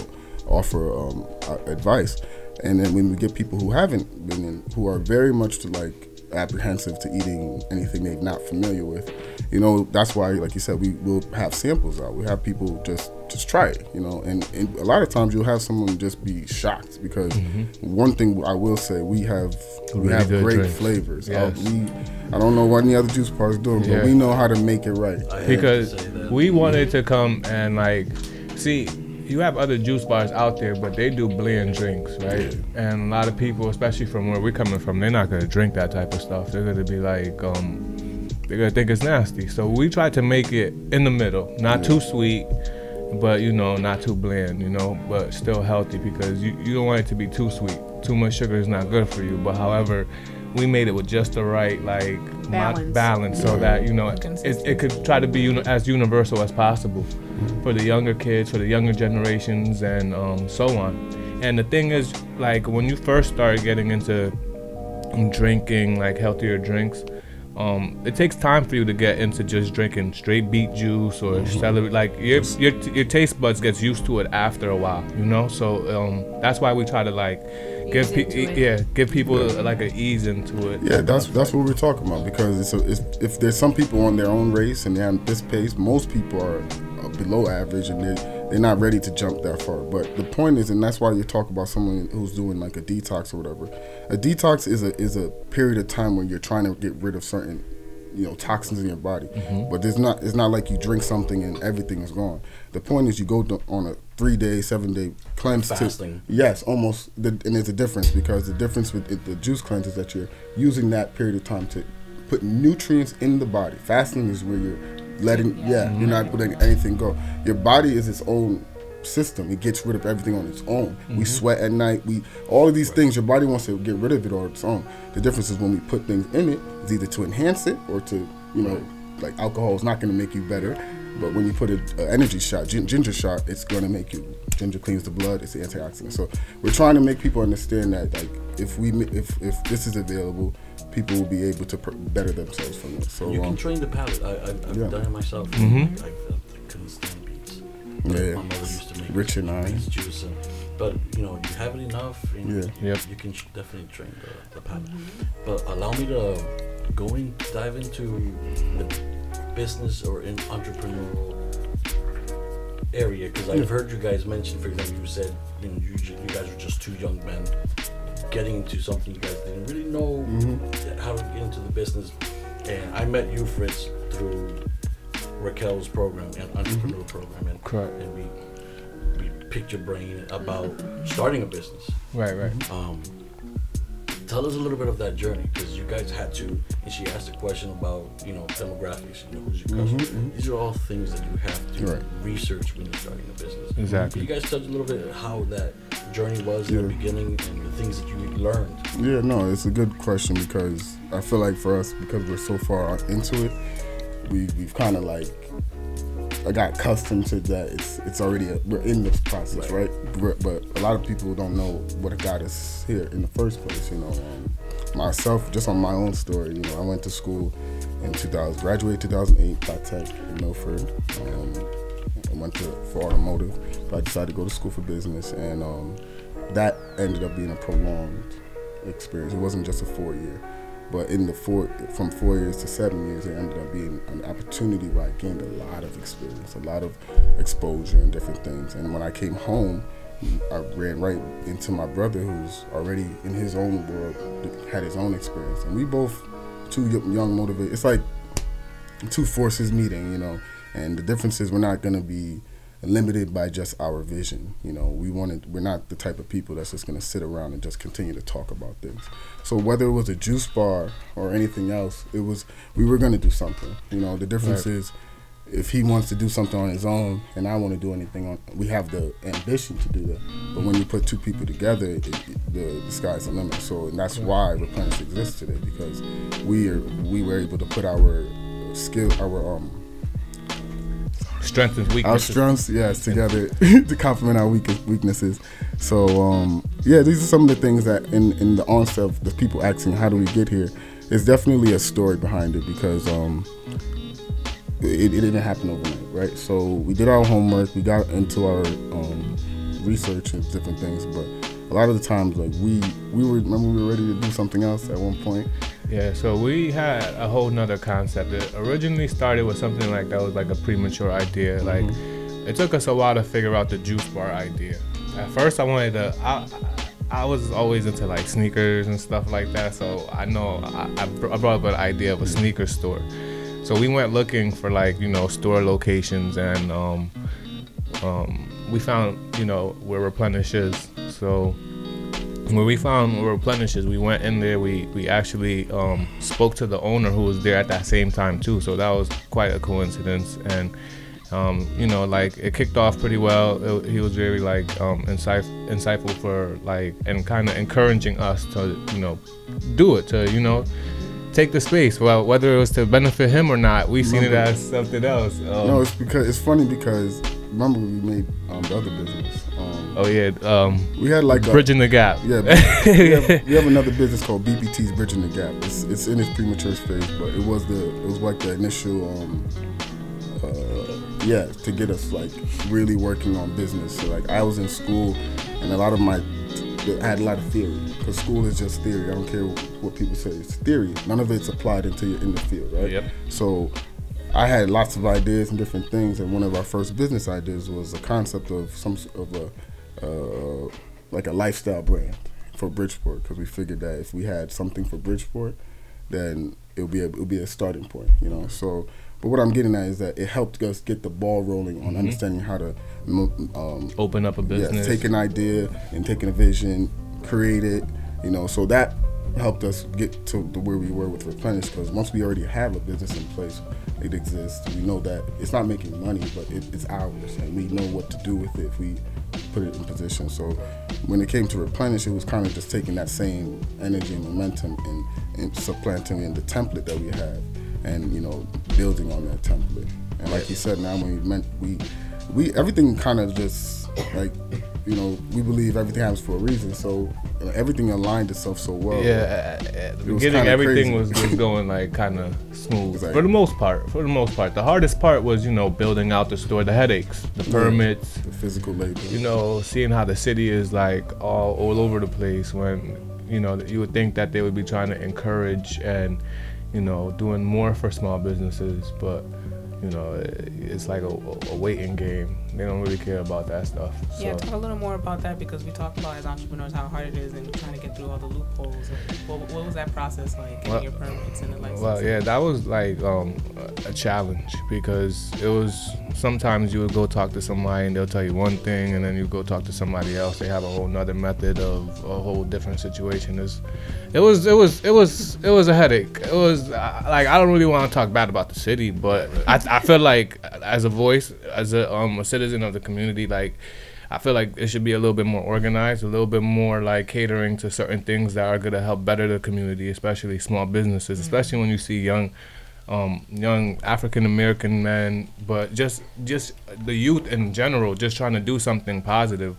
[0.46, 1.27] offer um,
[1.66, 2.16] advice.
[2.64, 5.68] And then when we get people who haven't been in, who are very much to
[5.68, 9.10] like apprehensive to eating anything they're not familiar with,
[9.50, 12.14] you know, that's why, like you said, we will have samples out.
[12.14, 14.22] We have people just just try it, you know.
[14.22, 17.34] And, and a lot of times you'll have someone just be shocked because
[17.80, 19.54] one thing I will say, we have
[19.94, 20.74] we Really have great drinks.
[20.78, 21.28] flavors.
[21.30, 21.70] Uh, Yes.
[21.70, 21.80] we,
[22.34, 23.96] I don't know what any other juice bars doing, Yeah.
[23.98, 25.20] but we know how to make it right.
[25.32, 25.94] I because
[26.30, 28.06] we wanted to come and like
[28.56, 28.86] see
[29.24, 32.56] you have other juice bars out there but they do blend drinks right?
[32.74, 35.48] And a lot of people especially from where we're coming from they're not going to
[35.48, 36.52] drink that type of stuff.
[36.52, 39.48] They're going to be like um they're to think it's nasty.
[39.48, 42.46] So we try to make it in the middle not too sweet
[43.20, 46.87] but you know not too bland you know but still healthy because you, you don't
[46.87, 47.78] want it to be too sweet.
[48.02, 50.06] Too much sugar is not good for you but however
[50.54, 52.94] we made it with just the right like mo- Balance.
[52.94, 56.52] balance so that you know it, it could try to be uni- as universal as
[56.52, 57.04] possible
[57.62, 60.94] for the younger kids for the younger generations and um, so on.
[61.42, 64.30] And the thing is like when you first start getting into
[65.32, 67.04] drinking like healthier drinks
[67.56, 71.44] um, it takes time for you to get into just drinking straight beet juice or
[71.46, 71.90] celery.
[71.90, 75.48] Like your, your your taste buds gets used to it after a while, you know.
[75.48, 77.42] So um, that's why we try to like
[77.92, 80.82] give pe- into yeah give people like an ease into it.
[80.82, 84.00] Yeah, that's that's what we're talking about because it's, a, it's if there's some people
[84.06, 86.62] on their own race and they're on this pace, most people are
[87.02, 89.78] uh, below average and they're they're not ready to jump that far.
[89.78, 92.82] But the point is, and that's why you talk about someone who's doing like a
[92.82, 93.64] detox or whatever.
[94.10, 97.16] A detox is a is a period of time when you're trying to get rid
[97.16, 97.64] of certain
[98.14, 99.26] you know toxins in your body.
[99.28, 99.70] Mm-hmm.
[99.70, 102.42] But there's not it's not like you drink something and everything is gone.
[102.72, 105.68] The point is you go on a three day, seven day cleanse.
[105.68, 105.74] to-
[106.28, 107.10] Yes, almost.
[107.20, 110.14] The, and there's a difference because the difference with it, the juice cleanse is that
[110.14, 111.84] you're using that period of time to
[112.28, 113.76] put nutrients in the body.
[113.76, 114.78] Fasting is where you're
[115.20, 117.16] letting, yeah, you're not letting anything go.
[117.44, 118.64] Your body is its own
[119.03, 119.51] system.
[119.51, 120.96] It gets rid of everything on its own.
[121.09, 121.25] We mm-hmm.
[121.25, 122.05] sweat at night.
[122.07, 123.16] We all of these things.
[123.16, 124.87] Your body wants to get rid of it on its own.
[125.14, 128.01] The difference is when we put things in it, it's either to enhance it or
[128.03, 128.16] to,
[128.55, 128.85] you know,
[129.20, 130.75] like alcohol is not going to make you better.
[131.20, 134.35] But when you put an energy shot, gin- ginger shot, it's going to make you.
[134.57, 135.42] Ginger cleans the blood.
[135.42, 136.12] It's the antioxidant.
[136.12, 136.29] So
[136.62, 140.55] we're trying to make people understand that, like, if we if if this is available,
[140.92, 143.05] people will be able to per- better themselves from it.
[143.11, 144.22] So You can um, train the palate.
[144.22, 144.88] I, I, I've Yeah.
[144.88, 145.48] done it myself.
[145.52, 146.02] Mhm.
[146.02, 146.11] I, I
[146.68, 147.62] couldn't stand beets.
[148.05, 148.35] Yeah.
[148.35, 149.72] My mother used to make Rich in iron.
[149.72, 150.22] beets juice.
[150.24, 150.37] And,
[150.78, 152.18] but, you know, you have it enough.
[152.35, 152.70] And Yeah.
[152.81, 152.98] you, Yep.
[153.11, 154.90] you can sh- definitely train the, the palate.
[155.46, 156.42] But allow me to
[156.94, 158.02] go in, dive into
[158.78, 158.87] the
[159.55, 161.38] business or in entrepreneurial
[162.94, 166.26] area because I've heard you guys mention, for example, you said you, know, you, you
[166.28, 167.42] guys are just two young men
[168.33, 170.99] getting into something you guys didn't really know Mm-hmm.
[170.99, 172.11] how to get into the business.
[172.66, 174.59] And I met you, Fritz, through
[175.40, 177.18] Raquel's program and entrepreneur Mm-hmm.
[177.18, 178.01] program, and Correct.
[178.01, 178.25] and we
[179.23, 180.71] we picked your brain about
[181.05, 181.90] starting a business.
[182.14, 182.71] Right, right.
[182.71, 183.03] Um,
[184.33, 186.47] tell us a little bit of that journey because you guys had to.
[186.85, 189.25] And she asked a question about you know demographics.
[189.31, 190.21] You know who's your Mhm, customer.
[190.21, 190.35] mhm.
[190.37, 192.03] These are all things that you have to Right.
[192.23, 193.73] research when you're starting a business.
[193.77, 194.21] Exactly.
[194.27, 195.75] Can you guys touch a little bit how that
[196.12, 196.88] journey was in the Yeah.
[196.99, 198.75] beginning and the things that you learned?
[198.99, 202.57] Yeah, no, it's a good question because I feel like for us, because we're so
[202.57, 203.53] far into it,
[204.31, 205.29] we we've kind of like
[206.44, 207.68] I got accustomed to that.
[207.68, 209.90] It's it's already a, we're in this process, right?
[210.18, 213.64] But, but a lot of people don't know what got us here in the first
[213.66, 213.90] place.
[213.92, 214.57] You know, um,
[214.96, 216.55] myself, just on my own story.
[216.55, 217.55] You know, I went to school
[218.02, 220.81] in 2000, graduated 2008 by Tech in Milford.
[221.20, 221.52] Um,
[222.31, 223.57] I went to for automotive,
[223.88, 225.96] but I decided to go to school for business, and um,
[226.55, 228.35] that ended up being a prolonged
[228.87, 229.33] experience.
[229.33, 230.40] It wasn't just a four year,
[230.92, 234.24] but in the four from four years to seven years, it ended up being an
[234.26, 236.96] opportunity where I gained a lot of experience, a lot of
[237.38, 238.74] exposure and different things.
[238.74, 239.83] And when I came home,
[240.52, 244.14] I ran right into my brother, who's already in his own world,
[244.70, 246.22] had his own experience, and we both
[246.70, 247.72] two young motivated.
[247.72, 248.00] It's like
[249.11, 250.40] two forces meeting, you know.
[250.74, 252.40] And the difference is we're not gonna be
[252.83, 254.55] limited by just our vision.
[254.64, 257.53] You know, we wanted we're not the type of people that's just gonna sit around
[257.53, 259.03] and just continue to talk about things.
[259.45, 263.18] So whether it was a juice bar or anything else, it was we were gonna
[263.18, 263.77] do something.
[263.90, 264.75] You know, the difference Right.
[264.77, 264.92] is
[265.51, 268.27] if he wants to do something on his own and I want to do anything
[268.27, 270.21] on, we have the ambition to do that.
[270.55, 273.55] But when you put two people together, it, it, the, the sky's the limit.
[273.61, 276.03] So and that's why Replenish exists today because
[276.45, 278.25] we are we were able to put our
[278.75, 279.82] skill, our um,
[281.42, 285.40] Strengths and our strengths, yes, together to complement our weak, weaknesses.
[285.78, 289.22] So um, yeah, these are some of the things that in in the onset of
[289.24, 290.70] the people asking how do we get here,
[291.09, 293.44] there's definitely a story behind it because um,
[294.81, 296.38] it, it didn't happen overnight, right?
[296.38, 299.37] So we did our homework, we got into our um,
[299.81, 301.26] research and different things, but
[301.70, 302.81] a lot of the times like we
[303.12, 305.48] we were remember we were ready to do something else at one point.
[305.92, 308.33] Yeah, so we had a whole nother concept.
[308.33, 311.62] It originally started with something like that was like a premature idea.
[311.62, 311.85] Like
[312.48, 314.78] it took us a while to figure out the juice bar idea.
[315.18, 316.14] At first, I wanted to.
[316.22, 316.48] I,
[317.11, 321.37] I was always into like sneakers and stuff like that, so I know I, I
[321.37, 323.02] brought up an idea of a sneaker store.
[323.62, 327.11] So we went looking for like you know store locations and um,
[328.02, 330.88] um, we found you know where replenish is.
[331.11, 331.55] So
[332.46, 334.59] when we found where replenish we went in there.
[334.59, 338.40] We we actually um, spoke to the owner who was there at that same time
[338.40, 338.61] too.
[338.61, 340.74] So that was quite a coincidence and.
[341.31, 343.78] Um, you know, like it kicked off pretty well.
[343.78, 348.44] It, he was very like um, insightful, insightful for like and kind of encouraging us
[348.52, 349.18] to, you know,
[349.74, 350.66] do it to, you know,
[351.33, 351.98] take the space.
[351.98, 355.38] Well, whether it was to benefit him or not, we seen it as something else.
[355.38, 359.44] Um, no, it's because it's funny because remember we made um, the other business.
[359.94, 362.18] Oh yeah, um, we had like a, bridging the gap.
[362.24, 362.40] Yeah,
[362.87, 365.55] we have, we have another business called BBT's Bridging the Gap.
[365.64, 369.22] It's, it's in its premature phase, but it was the it was like the initial,
[369.22, 369.46] um,
[370.42, 372.31] uh, yeah, to get us like
[372.68, 373.98] really working on business.
[374.00, 375.14] So like I was in school,
[375.61, 376.22] and a lot of my
[376.83, 379.11] I had a lot of theory because school is just theory.
[379.11, 380.31] I don't care what people say.
[380.31, 380.94] It's theory.
[381.07, 382.90] None of it's applied until you're in the field, right?
[382.90, 383.05] Yep.
[383.28, 383.70] So
[384.35, 387.68] I had lots of ideas and different things, and one of our first business ideas
[387.68, 389.50] was a concept of some of a
[390.02, 390.68] uh,
[391.11, 392.16] like a lifestyle brand
[392.57, 395.55] for Bridgeport because we figured that if we had something for Bridgeport,
[396.11, 398.46] then it would be a, it would be a starting point, you know.
[398.46, 398.87] So,
[399.20, 401.96] but what I'm getting at is that it helped us get the ball rolling on
[401.96, 402.74] understanding how to
[403.55, 404.87] um, Open up a business.
[404.87, 406.90] Take an idea and taking a vision,
[407.24, 407.85] create it,
[408.24, 408.46] you know.
[408.46, 408.94] So that
[409.37, 412.76] helped us get to the where we were with Replenish because once we already have
[412.76, 413.61] a business in place,
[414.02, 414.68] it exists.
[414.74, 418.11] We know that it's not making money, but it, it's ours, and we know what
[418.11, 418.96] to do with it if we
[419.52, 420.28] put it in position.
[420.28, 420.50] So
[421.06, 424.24] when it came to Replenish, it was kind of just taking that same energy and
[424.24, 425.06] momentum and,
[425.38, 427.40] and supplanting in the template that we have,
[427.84, 429.88] and you know, building on that template.
[430.18, 431.78] And like you said, now when we meant we
[432.32, 433.82] we everything kind of just
[434.14, 434.33] like
[434.87, 437.09] you know we believe everything happens for a reason so
[437.40, 441.68] uh, everything aligned itself so well Yeah, at, at the beginning everything was, was going
[441.68, 443.12] like kind of smooth Exactly.
[443.12, 443.88] for the most part.
[443.90, 446.72] For the most part, the hardest part was you know building out the store, the
[446.72, 451.55] headaches, the permits, the physical labor you know, seeing how the city is like all
[451.55, 452.53] all over the place.
[452.53, 452.97] When
[453.28, 456.20] you know you would think that they would be trying to encourage and
[456.72, 459.24] you know doing more for small businesses, but
[459.82, 461.09] you know, it's like a,
[461.53, 462.36] a waiting game.
[462.55, 463.94] They don't really care about that stuff.
[464.18, 464.24] So.
[464.24, 467.09] Yeah, talk a little more about that because we talk about as entrepreneurs how hard
[467.09, 468.88] it is and trying to get through all the loopholes.
[469.26, 471.80] What, what was that process like Well- your permits and the license?
[471.80, 476.94] Well, yeah, that was like um, a a challenge because it was sometimes you would
[476.94, 479.64] go talk to somebody and they'll tell you one thing, and then you go talk
[479.64, 480.38] to somebody else.
[480.38, 483.38] They have a whole nother method of a whole different situation.
[483.38, 483.61] It's,
[484.12, 486.18] it was, it was, it was, it was a headache.
[486.20, 489.30] It was uh, like I don't really want to talk bad about the city, but
[489.48, 493.26] I, I feel like as a voice, as a um a citizen of the community,
[493.26, 493.55] like.
[494.11, 496.82] I feel like it should be a little bit more organized, a little bit more
[496.82, 500.66] like catering to certain things that are going to help better the community, especially small
[500.66, 502.30] businesses, especially when you see young,
[502.88, 506.53] um, young African American men, but just just
[506.84, 509.57] the youth in general, just trying to do something positive.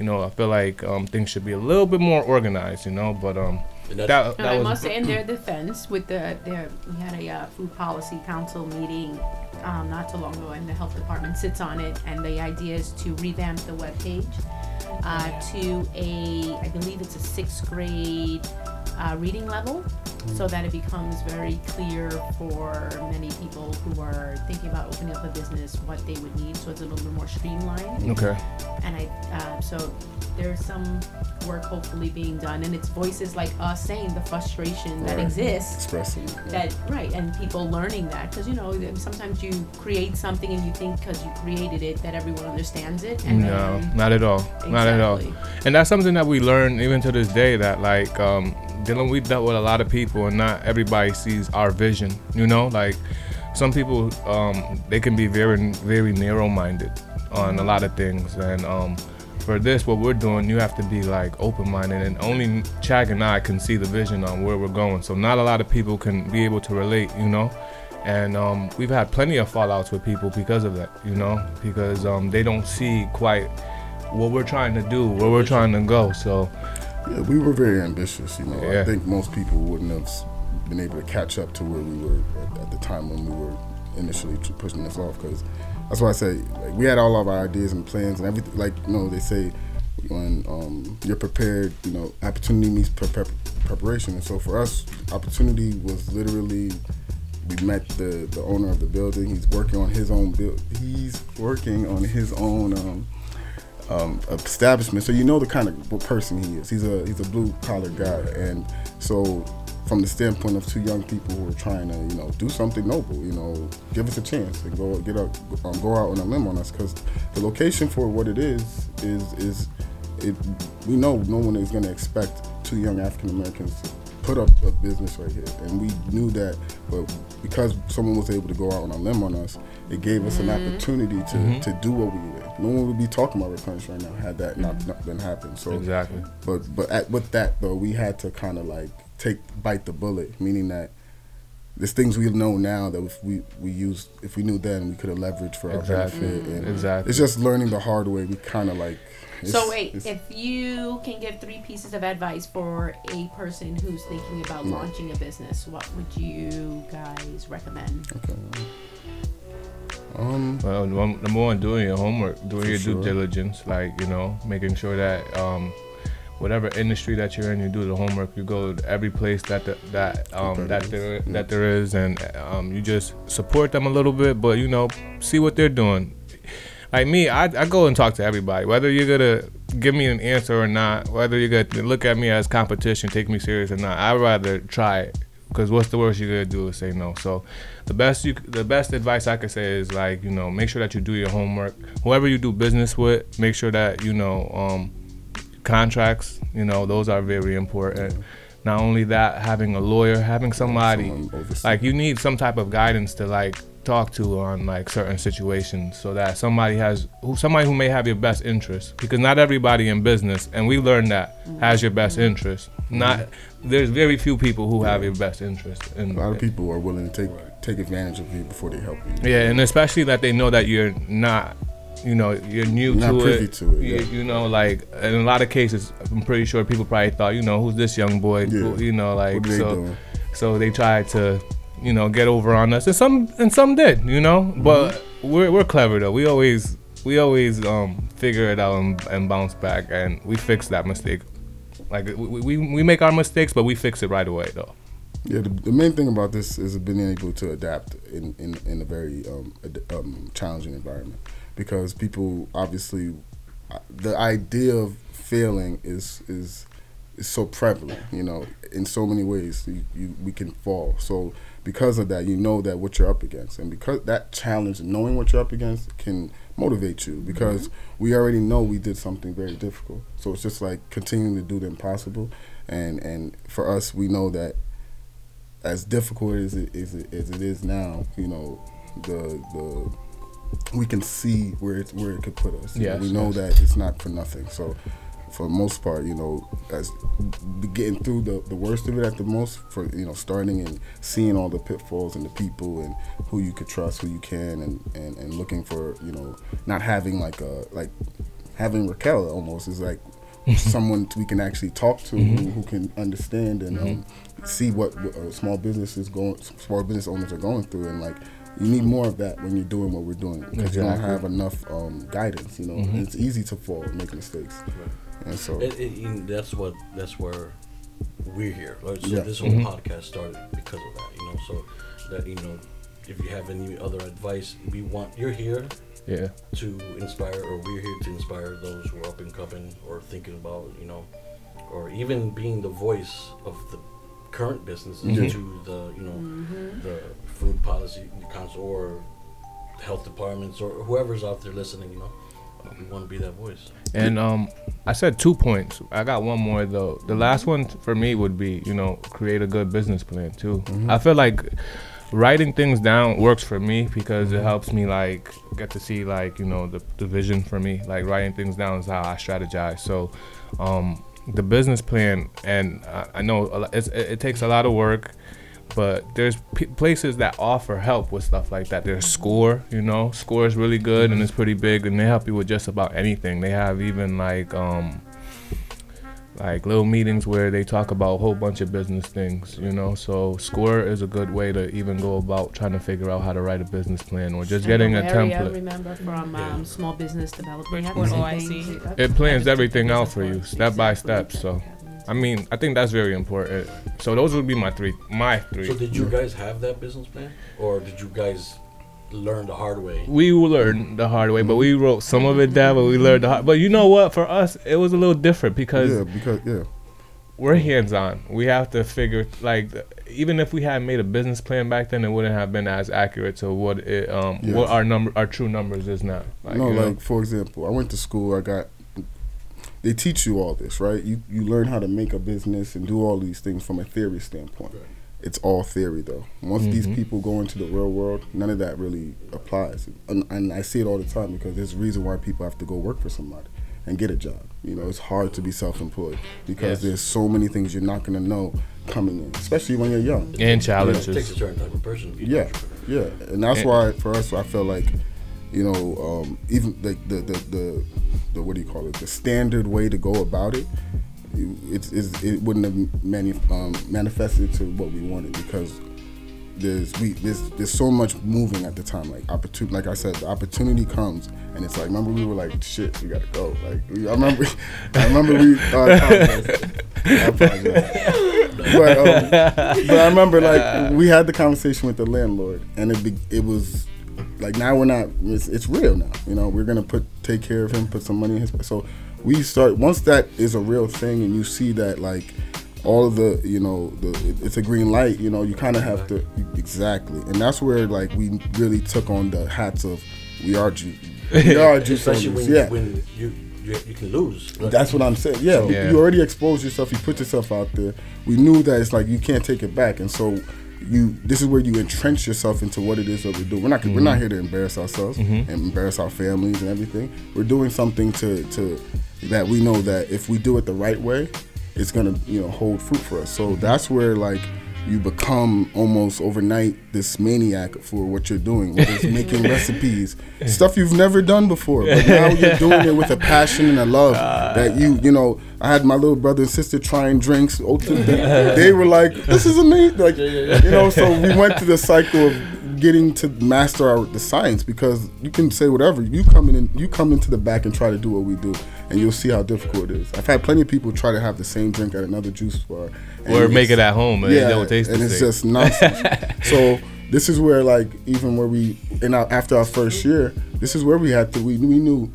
[0.00, 2.86] You know, I feel like um, things should be a little bit more organized.
[2.86, 3.60] You know, but um,
[3.92, 7.00] And that, And that I was must say, in their defense, with the their we
[7.00, 9.18] had a uh, food policy council meeting
[9.64, 12.76] um, not too long ago, and the health department sits on it, and the idea
[12.76, 14.26] is to revamp the webpage
[15.04, 18.46] uh, to a, I believe it's a sixth grade
[19.02, 19.84] uh, reading level,
[20.36, 25.24] so that it becomes very clear for many people who are thinking about opening up
[25.24, 28.36] a business what they would need, so it's a little bit more streamlined okay.
[28.84, 29.76] and I uh, so
[30.38, 30.84] there's some
[31.46, 35.26] work hopefully being done, and it's voices like us saying the frustration that Right.
[35.26, 35.74] exists.
[35.74, 36.24] Expressing.
[36.48, 40.72] That right, and people learning that because you know sometimes you create something and you
[40.72, 43.48] think because you created it that everyone understands it, and No,
[43.80, 44.40] then not at all.
[44.68, 45.20] Not at all.
[45.66, 48.54] And that's something that we learn even to this day that like um
[48.84, 52.46] dealing we've dealt with a lot of people and not everybody sees our vision, you
[52.46, 52.68] know?
[52.68, 52.96] Like
[53.54, 56.90] some people um they can be very very narrow minded
[57.32, 58.96] on a lot of things and um
[59.40, 63.10] for this what we're doing you have to be like open minded and only Chag
[63.10, 65.02] and I can see the vision on where we're going.
[65.02, 67.50] So not a lot of people can be able to relate, you know?
[68.04, 72.04] and um, we've had plenty of fallouts with people because of that you know because
[72.04, 73.46] um, they don't see quite
[74.10, 76.50] what we're trying to do where we're trying to go so
[77.10, 78.38] Yeah, we were very ambitious.
[78.38, 78.80] You know, Yeah.
[78.80, 80.08] I think most people wouldn't have
[80.68, 83.34] been able to catch up to where we were at, at the time when we
[83.34, 83.56] were
[83.96, 85.20] initially pushing this off.
[85.20, 85.42] Because
[85.88, 88.56] that's why I say like we had all of our ideas and plans and everything.
[88.56, 89.52] Like you know, they say
[90.08, 93.24] when um, you're prepared, you know, opportunity meets pre- pre-
[93.66, 94.14] preparation.
[94.14, 96.70] And so for us, opportunity was literally.
[97.48, 99.26] We met the, the owner of the building.
[99.26, 100.62] He's working on his own build.
[100.80, 103.06] He's working on his own um,
[103.92, 105.04] um, establishment.
[105.04, 106.70] So you know the kind of person he is.
[106.70, 108.66] He's a he's a blue collar guy, and
[108.98, 109.44] so
[109.86, 112.86] from the standpoint of two young people who are trying to you know do something
[112.86, 116.18] noble, you know, give us a chance and go get up, um, go out on
[116.18, 116.94] a limb on us because
[117.34, 119.68] the location for what it is is is
[120.18, 120.34] it.
[120.86, 123.90] We know no one is going to expect two young African Americans to
[124.22, 126.56] put up a business right here, and we knew that,
[126.88, 127.12] but
[127.42, 129.58] because someone was able to go out on a limb on us,
[129.90, 130.68] it gave us an mm-hmm.
[130.68, 131.60] opportunity to, mm-hmm.
[131.60, 132.58] to do what we did.
[132.58, 135.58] No one would be talking about replenish right now had that not, not been happened.
[135.58, 139.38] So exactly but but at, with that though, we had to kind of like take
[139.62, 140.90] bite the bullet, meaning that
[141.76, 144.94] there's things we know now that if we we used if we knew then we
[144.96, 146.20] could have leveraged for our Exactly.
[146.20, 146.44] benefit.
[146.46, 146.72] And mm-hmm.
[146.72, 147.10] Exactly.
[147.10, 148.24] It's just learning the hard way.
[148.24, 148.98] We kind of like.
[149.44, 154.40] So wait, if you can give three pieces of advice for a person who's thinking
[154.44, 154.76] about Yeah.
[154.76, 158.06] launching a business, what would you guys recommend?
[158.16, 158.36] okay.
[160.16, 160.58] Um.
[160.62, 162.94] well num- number one doing your homework doing your sure.
[162.94, 165.72] due diligence like you know making sure that um
[166.38, 169.64] whatever industry that you're in you do the homework you go to every place that
[169.64, 173.90] the, that um that there that there is and um you just support them a
[173.90, 174.88] little bit but you know
[175.20, 176.14] see what they're doing
[176.92, 178.66] like me, I, I go and talk to everybody.
[178.66, 179.48] Whether you're gonna
[179.80, 183.30] give me an answer or not, whether you're gonna look at me as competition, take
[183.30, 185.18] me serious or not, I'd rather try it.
[185.52, 187.14] Because what's the worst you're gonna do is say no.
[187.20, 187.44] So,
[187.84, 190.80] the best you, the best advice I could say is like you know make sure
[190.80, 191.74] that you do your homework.
[192.02, 194.92] Whoever you do business with, make sure that you know um,
[195.62, 196.40] contracts.
[196.54, 198.14] You know those are very important.
[198.64, 201.10] Not only that, having a lawyer, having somebody
[201.64, 205.96] like you need some type of guidance to like talk to on like certain situations
[205.98, 209.88] so that somebody has who somebody who may have your best interest because not everybody
[209.88, 211.58] in business and we learned that mm-hmm.
[211.58, 213.68] has your best interest not mm-hmm.
[213.70, 216.78] there's very few people who have your best interest and A lot of people are
[216.78, 219.30] willing to take take advantage of you before they help you.
[219.30, 221.56] yeah and especially that they know that you're not
[222.04, 223.52] you know you're new Not to, privy it.
[223.54, 224.02] to it, You, yeah.
[224.02, 227.42] you know like in a lot of cases i'm pretty sure people probably thought you
[227.42, 228.60] know who's this young boy Yeah.
[228.60, 229.96] Who- you know like What are they so doing?
[230.34, 231.40] so they tried to
[231.82, 232.86] you know get over on us.
[232.86, 234.42] And some and some did you know?
[234.42, 234.62] Mm-hmm.
[234.62, 236.12] but we're, we're clever though.
[236.12, 239.86] We always we always um figure it out and, and bounce back.
[239.90, 241.22] And we fix that mistake.
[241.90, 244.72] Like we, we, we make our mistakes but we fix it right away though.
[245.24, 248.82] Yeah, the, the main thing about this is being able to adapt in, in, in
[248.82, 251.20] a very um, ad- um, challenging environment.
[251.54, 253.14] Because people obviously
[253.70, 256.66] uh, the idea of failing is is
[257.16, 258.00] is so prevalent.
[258.10, 259.64] You know, in so many ways.
[259.66, 260.94] You, you we can fall.
[260.98, 261.32] So
[261.64, 265.16] because of that, you know that what you're up against, and because that challenge, knowing
[265.16, 268.04] what you're up against, can motivate you because mm-hmm.
[268.04, 270.02] we already know we did something very difficult.
[270.16, 272.30] So it's just like continuing to do the impossible,
[272.68, 274.56] and and for us, we know that
[275.64, 278.60] as difficult as it, as it, as it is now, you know,
[279.02, 279.96] the the
[280.76, 282.76] we can see where it where it could put us.
[282.76, 283.36] Yes, we know yes.
[283.36, 284.48] that it's not for nothing.
[284.48, 284.74] So
[285.32, 286.90] for the most part, you know, as
[287.72, 290.78] getting through the, the worst of it at the most for you know starting and
[291.00, 292.94] seeing all the pitfalls and the people and
[293.26, 296.82] who you could trust, who you can, and, and, and looking for you know not
[296.82, 297.90] having like a like
[298.56, 300.00] having Raquel almost is like
[300.56, 304.04] someone we can actually talk to who, who can understand and um,
[304.44, 308.16] see what, what uh, small businesses going small business owners are going through and like
[308.60, 311.24] you need more of that when you're doing what we're doing because you don't have
[311.24, 312.88] enough um, guidance you know?
[313.00, 314.62] It's easy to fall and make mistakes
[315.26, 317.52] and so And, and- and that's what that's where
[318.26, 318.78] we're here.
[318.82, 319.00] Right?
[319.00, 319.20] So Yeah.
[319.20, 321.10] this whole podcast started because of that.
[321.18, 321.64] You know, so
[322.10, 322.58] that you know,
[323.08, 325.66] if you have any other advice, we want you're here
[326.06, 326.28] Yeah.
[326.56, 330.34] to inspire, or we're here to inspire those who are up and coming or thinking
[330.34, 331.04] about, you know,
[331.70, 333.78] or even being the voice of the
[334.32, 335.30] current businesses Mhm.
[335.30, 336.18] to the, you know,
[336.82, 337.00] the
[337.38, 339.02] food policy council or
[339.80, 341.92] health departments or whoever's out there listening.
[341.92, 342.12] You know,
[342.78, 343.70] we want to be that voice.
[343.94, 344.48] And um,
[344.86, 345.80] I said two points.
[345.90, 347.00] I got one more though.
[347.06, 350.62] The last one for me would be, you know, create a good business plan too.
[350.88, 351.42] I feel like
[352.12, 356.38] writing things down works for me because it helps me like get to see like
[356.38, 357.82] you know the, the vision for me.
[357.86, 359.80] Like writing things down is how I strategize.
[359.80, 360.10] So,
[360.58, 361.02] um,
[361.34, 365.12] the business plan, and I, I know it's, it, it takes a lot of work
[365.74, 368.84] but there's p- places that offer help with stuff like that.
[368.84, 372.26] There's Score, you know, Score is really good and it's pretty big, and they help
[372.26, 373.40] you with just about anything.
[373.40, 375.00] They have even like um
[376.38, 379.94] like little meetings where they talk about a whole bunch of business things, you know.
[379.94, 383.32] So Score is a good way to even go about trying to figure out how
[383.34, 385.52] to write a business plan or just getting a know I template.
[385.52, 387.68] remember from um, small business development.
[387.68, 388.80] Bridgeport and OIC.
[388.80, 388.94] things.
[388.98, 391.32] It plans everything out for you, step by step.
[391.32, 391.60] So,
[392.08, 393.68] I mean, I think that's very important.
[394.00, 395.66] So those would be my three, my three.
[395.66, 398.56] So did you guys have that business plan, or did you guys
[399.10, 400.04] learn the hard way?
[400.08, 402.76] we learned the hard way, but we wrote some of it down.
[402.76, 403.46] But we learned the hard.
[403.46, 404.12] But you know what?
[404.12, 406.64] For us, it was a little different because yeah because yeah
[407.38, 408.22] we're hands on.
[408.30, 409.70] We have to figure like
[410.08, 412.90] even if we had made a business plan back then, it wouldn't have been as
[412.90, 414.54] accurate to what it um Yes.
[414.54, 416.22] what our number our true numbers is now.
[416.44, 416.86] Like, no, you know?
[416.88, 418.34] like for example, I went to school.
[418.34, 418.68] I got.
[419.82, 421.02] They teach you all this, right?
[421.02, 423.84] You you learn how to make a business and do all these things from a
[423.84, 424.74] theory standpoint.
[424.74, 424.82] Right.
[425.20, 426.24] It's all theory, though.
[426.40, 426.96] Once these Mhm.
[426.96, 429.88] people go into the real world, none of that really applies.
[430.08, 432.58] And, and I see it all the time because there's a reason why people have
[432.58, 433.46] to go work for somebody
[433.86, 434.42] and get a job.
[434.64, 436.82] You know, it's hard to be self-employed because Yes.
[436.82, 438.52] there's so many things you're not gonna know
[438.88, 440.34] coming in, especially when you're young.
[440.40, 442.48] and You know, it takes a certain type of person to be Yeah,
[442.88, 444.86] yeah, and that's And- why for us, I feel like,
[445.52, 447.84] you know, um, even like the, the the
[448.32, 448.94] the what do you call it?
[448.94, 450.66] The standard way to go about it,
[451.34, 455.80] it's, it's it wouldn't have um, manifested to what we wanted because
[456.56, 459.10] there's we there's there's so much moving at the time.
[459.10, 462.62] Like opportunity, like I said, the opportunity comes, and it's like remember we were like
[462.62, 463.56] shit, we gotta go.
[463.64, 464.44] Like we, I remember,
[464.94, 465.58] I remember we.
[465.58, 466.68] Uh.
[467.04, 468.52] I apologize.
[468.54, 473.02] But um, but I remember like we had the conversation with the landlord, and it
[473.02, 473.86] be, it was
[474.42, 475.08] like now we're not.
[475.24, 476.10] It's, it's real now.
[476.26, 478.52] You know, we're gonna put take care of him, put some money in his.
[478.66, 478.84] So
[479.24, 482.34] we start once that is a real thing, and you see that like
[482.84, 484.10] all of the you know the
[484.42, 485.18] it's a green light.
[485.20, 486.24] You know, you kind of have to
[486.56, 490.02] exactly, and that's where like we really took on the hats of
[490.44, 490.92] we are Jew,
[491.32, 492.46] we are Jew Especially soldiers.
[492.48, 493.32] when, Yeah, when you,
[493.64, 494.58] you you can lose.
[494.58, 494.72] right?
[494.72, 495.36] that's what I'm saying.
[495.40, 495.90] Yeah, Yeah.
[495.90, 496.90] you already exposed yourself.
[496.90, 497.94] You put yourself out there.
[498.26, 500.36] We knew that it's like you can't take it back, and so
[500.86, 501.16] you.
[501.24, 503.62] This is where you entrench yourself into what it is that we're doing.
[503.62, 503.84] We're not.
[503.84, 504.20] We're not mm-hmm.
[504.20, 505.50] here to embarrass ourselves mm-hmm.
[505.50, 507.12] and embarrass our families and everything.
[507.34, 508.80] We're doing something to to
[509.24, 511.28] that we know that if we do it the right way,
[511.74, 513.30] it's gonna you know hold fruit for us.
[513.30, 513.60] So mm-hmm.
[513.60, 514.40] that's where like.
[514.88, 520.16] You become almost overnight this maniac for what you're doing, whether it's making recipes,
[520.46, 521.84] stuff you've never done before.
[521.84, 525.40] But now you're doing it with a passion and a love that you, you know.
[525.60, 527.60] I had my little brother and sister trying drinks.
[527.60, 530.90] Ulti- They, they were like, "This is amazing!" Like, you know.
[530.90, 535.30] So we went through the cycle of getting to master our, the science because you
[535.30, 538.10] can say whatever you come in you come into the back and try to do
[538.10, 538.52] what we do
[538.92, 540.12] and you'll see how difficult it is.
[540.12, 542.90] I've had plenty of people try to have the same drink at another juice bar
[543.28, 545.28] Or make it at home and it don't taste and the it's same.
[545.28, 545.98] just nonsense.
[546.44, 546.78] So
[547.10, 550.84] this is where like even where we in our, after our first year this is
[550.84, 552.10] where we had to we, we knew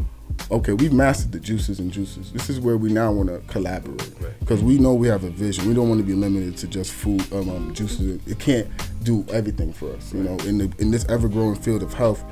[0.52, 2.32] okay we've mastered the juices and juices.
[2.32, 5.68] This is where we now want to collaborate because we know we have a vision.
[5.68, 8.20] We don't want to be limited to just food um, um, juices.
[8.28, 8.68] It can't
[9.04, 12.24] do everything for us you know in the in this ever-growing field of health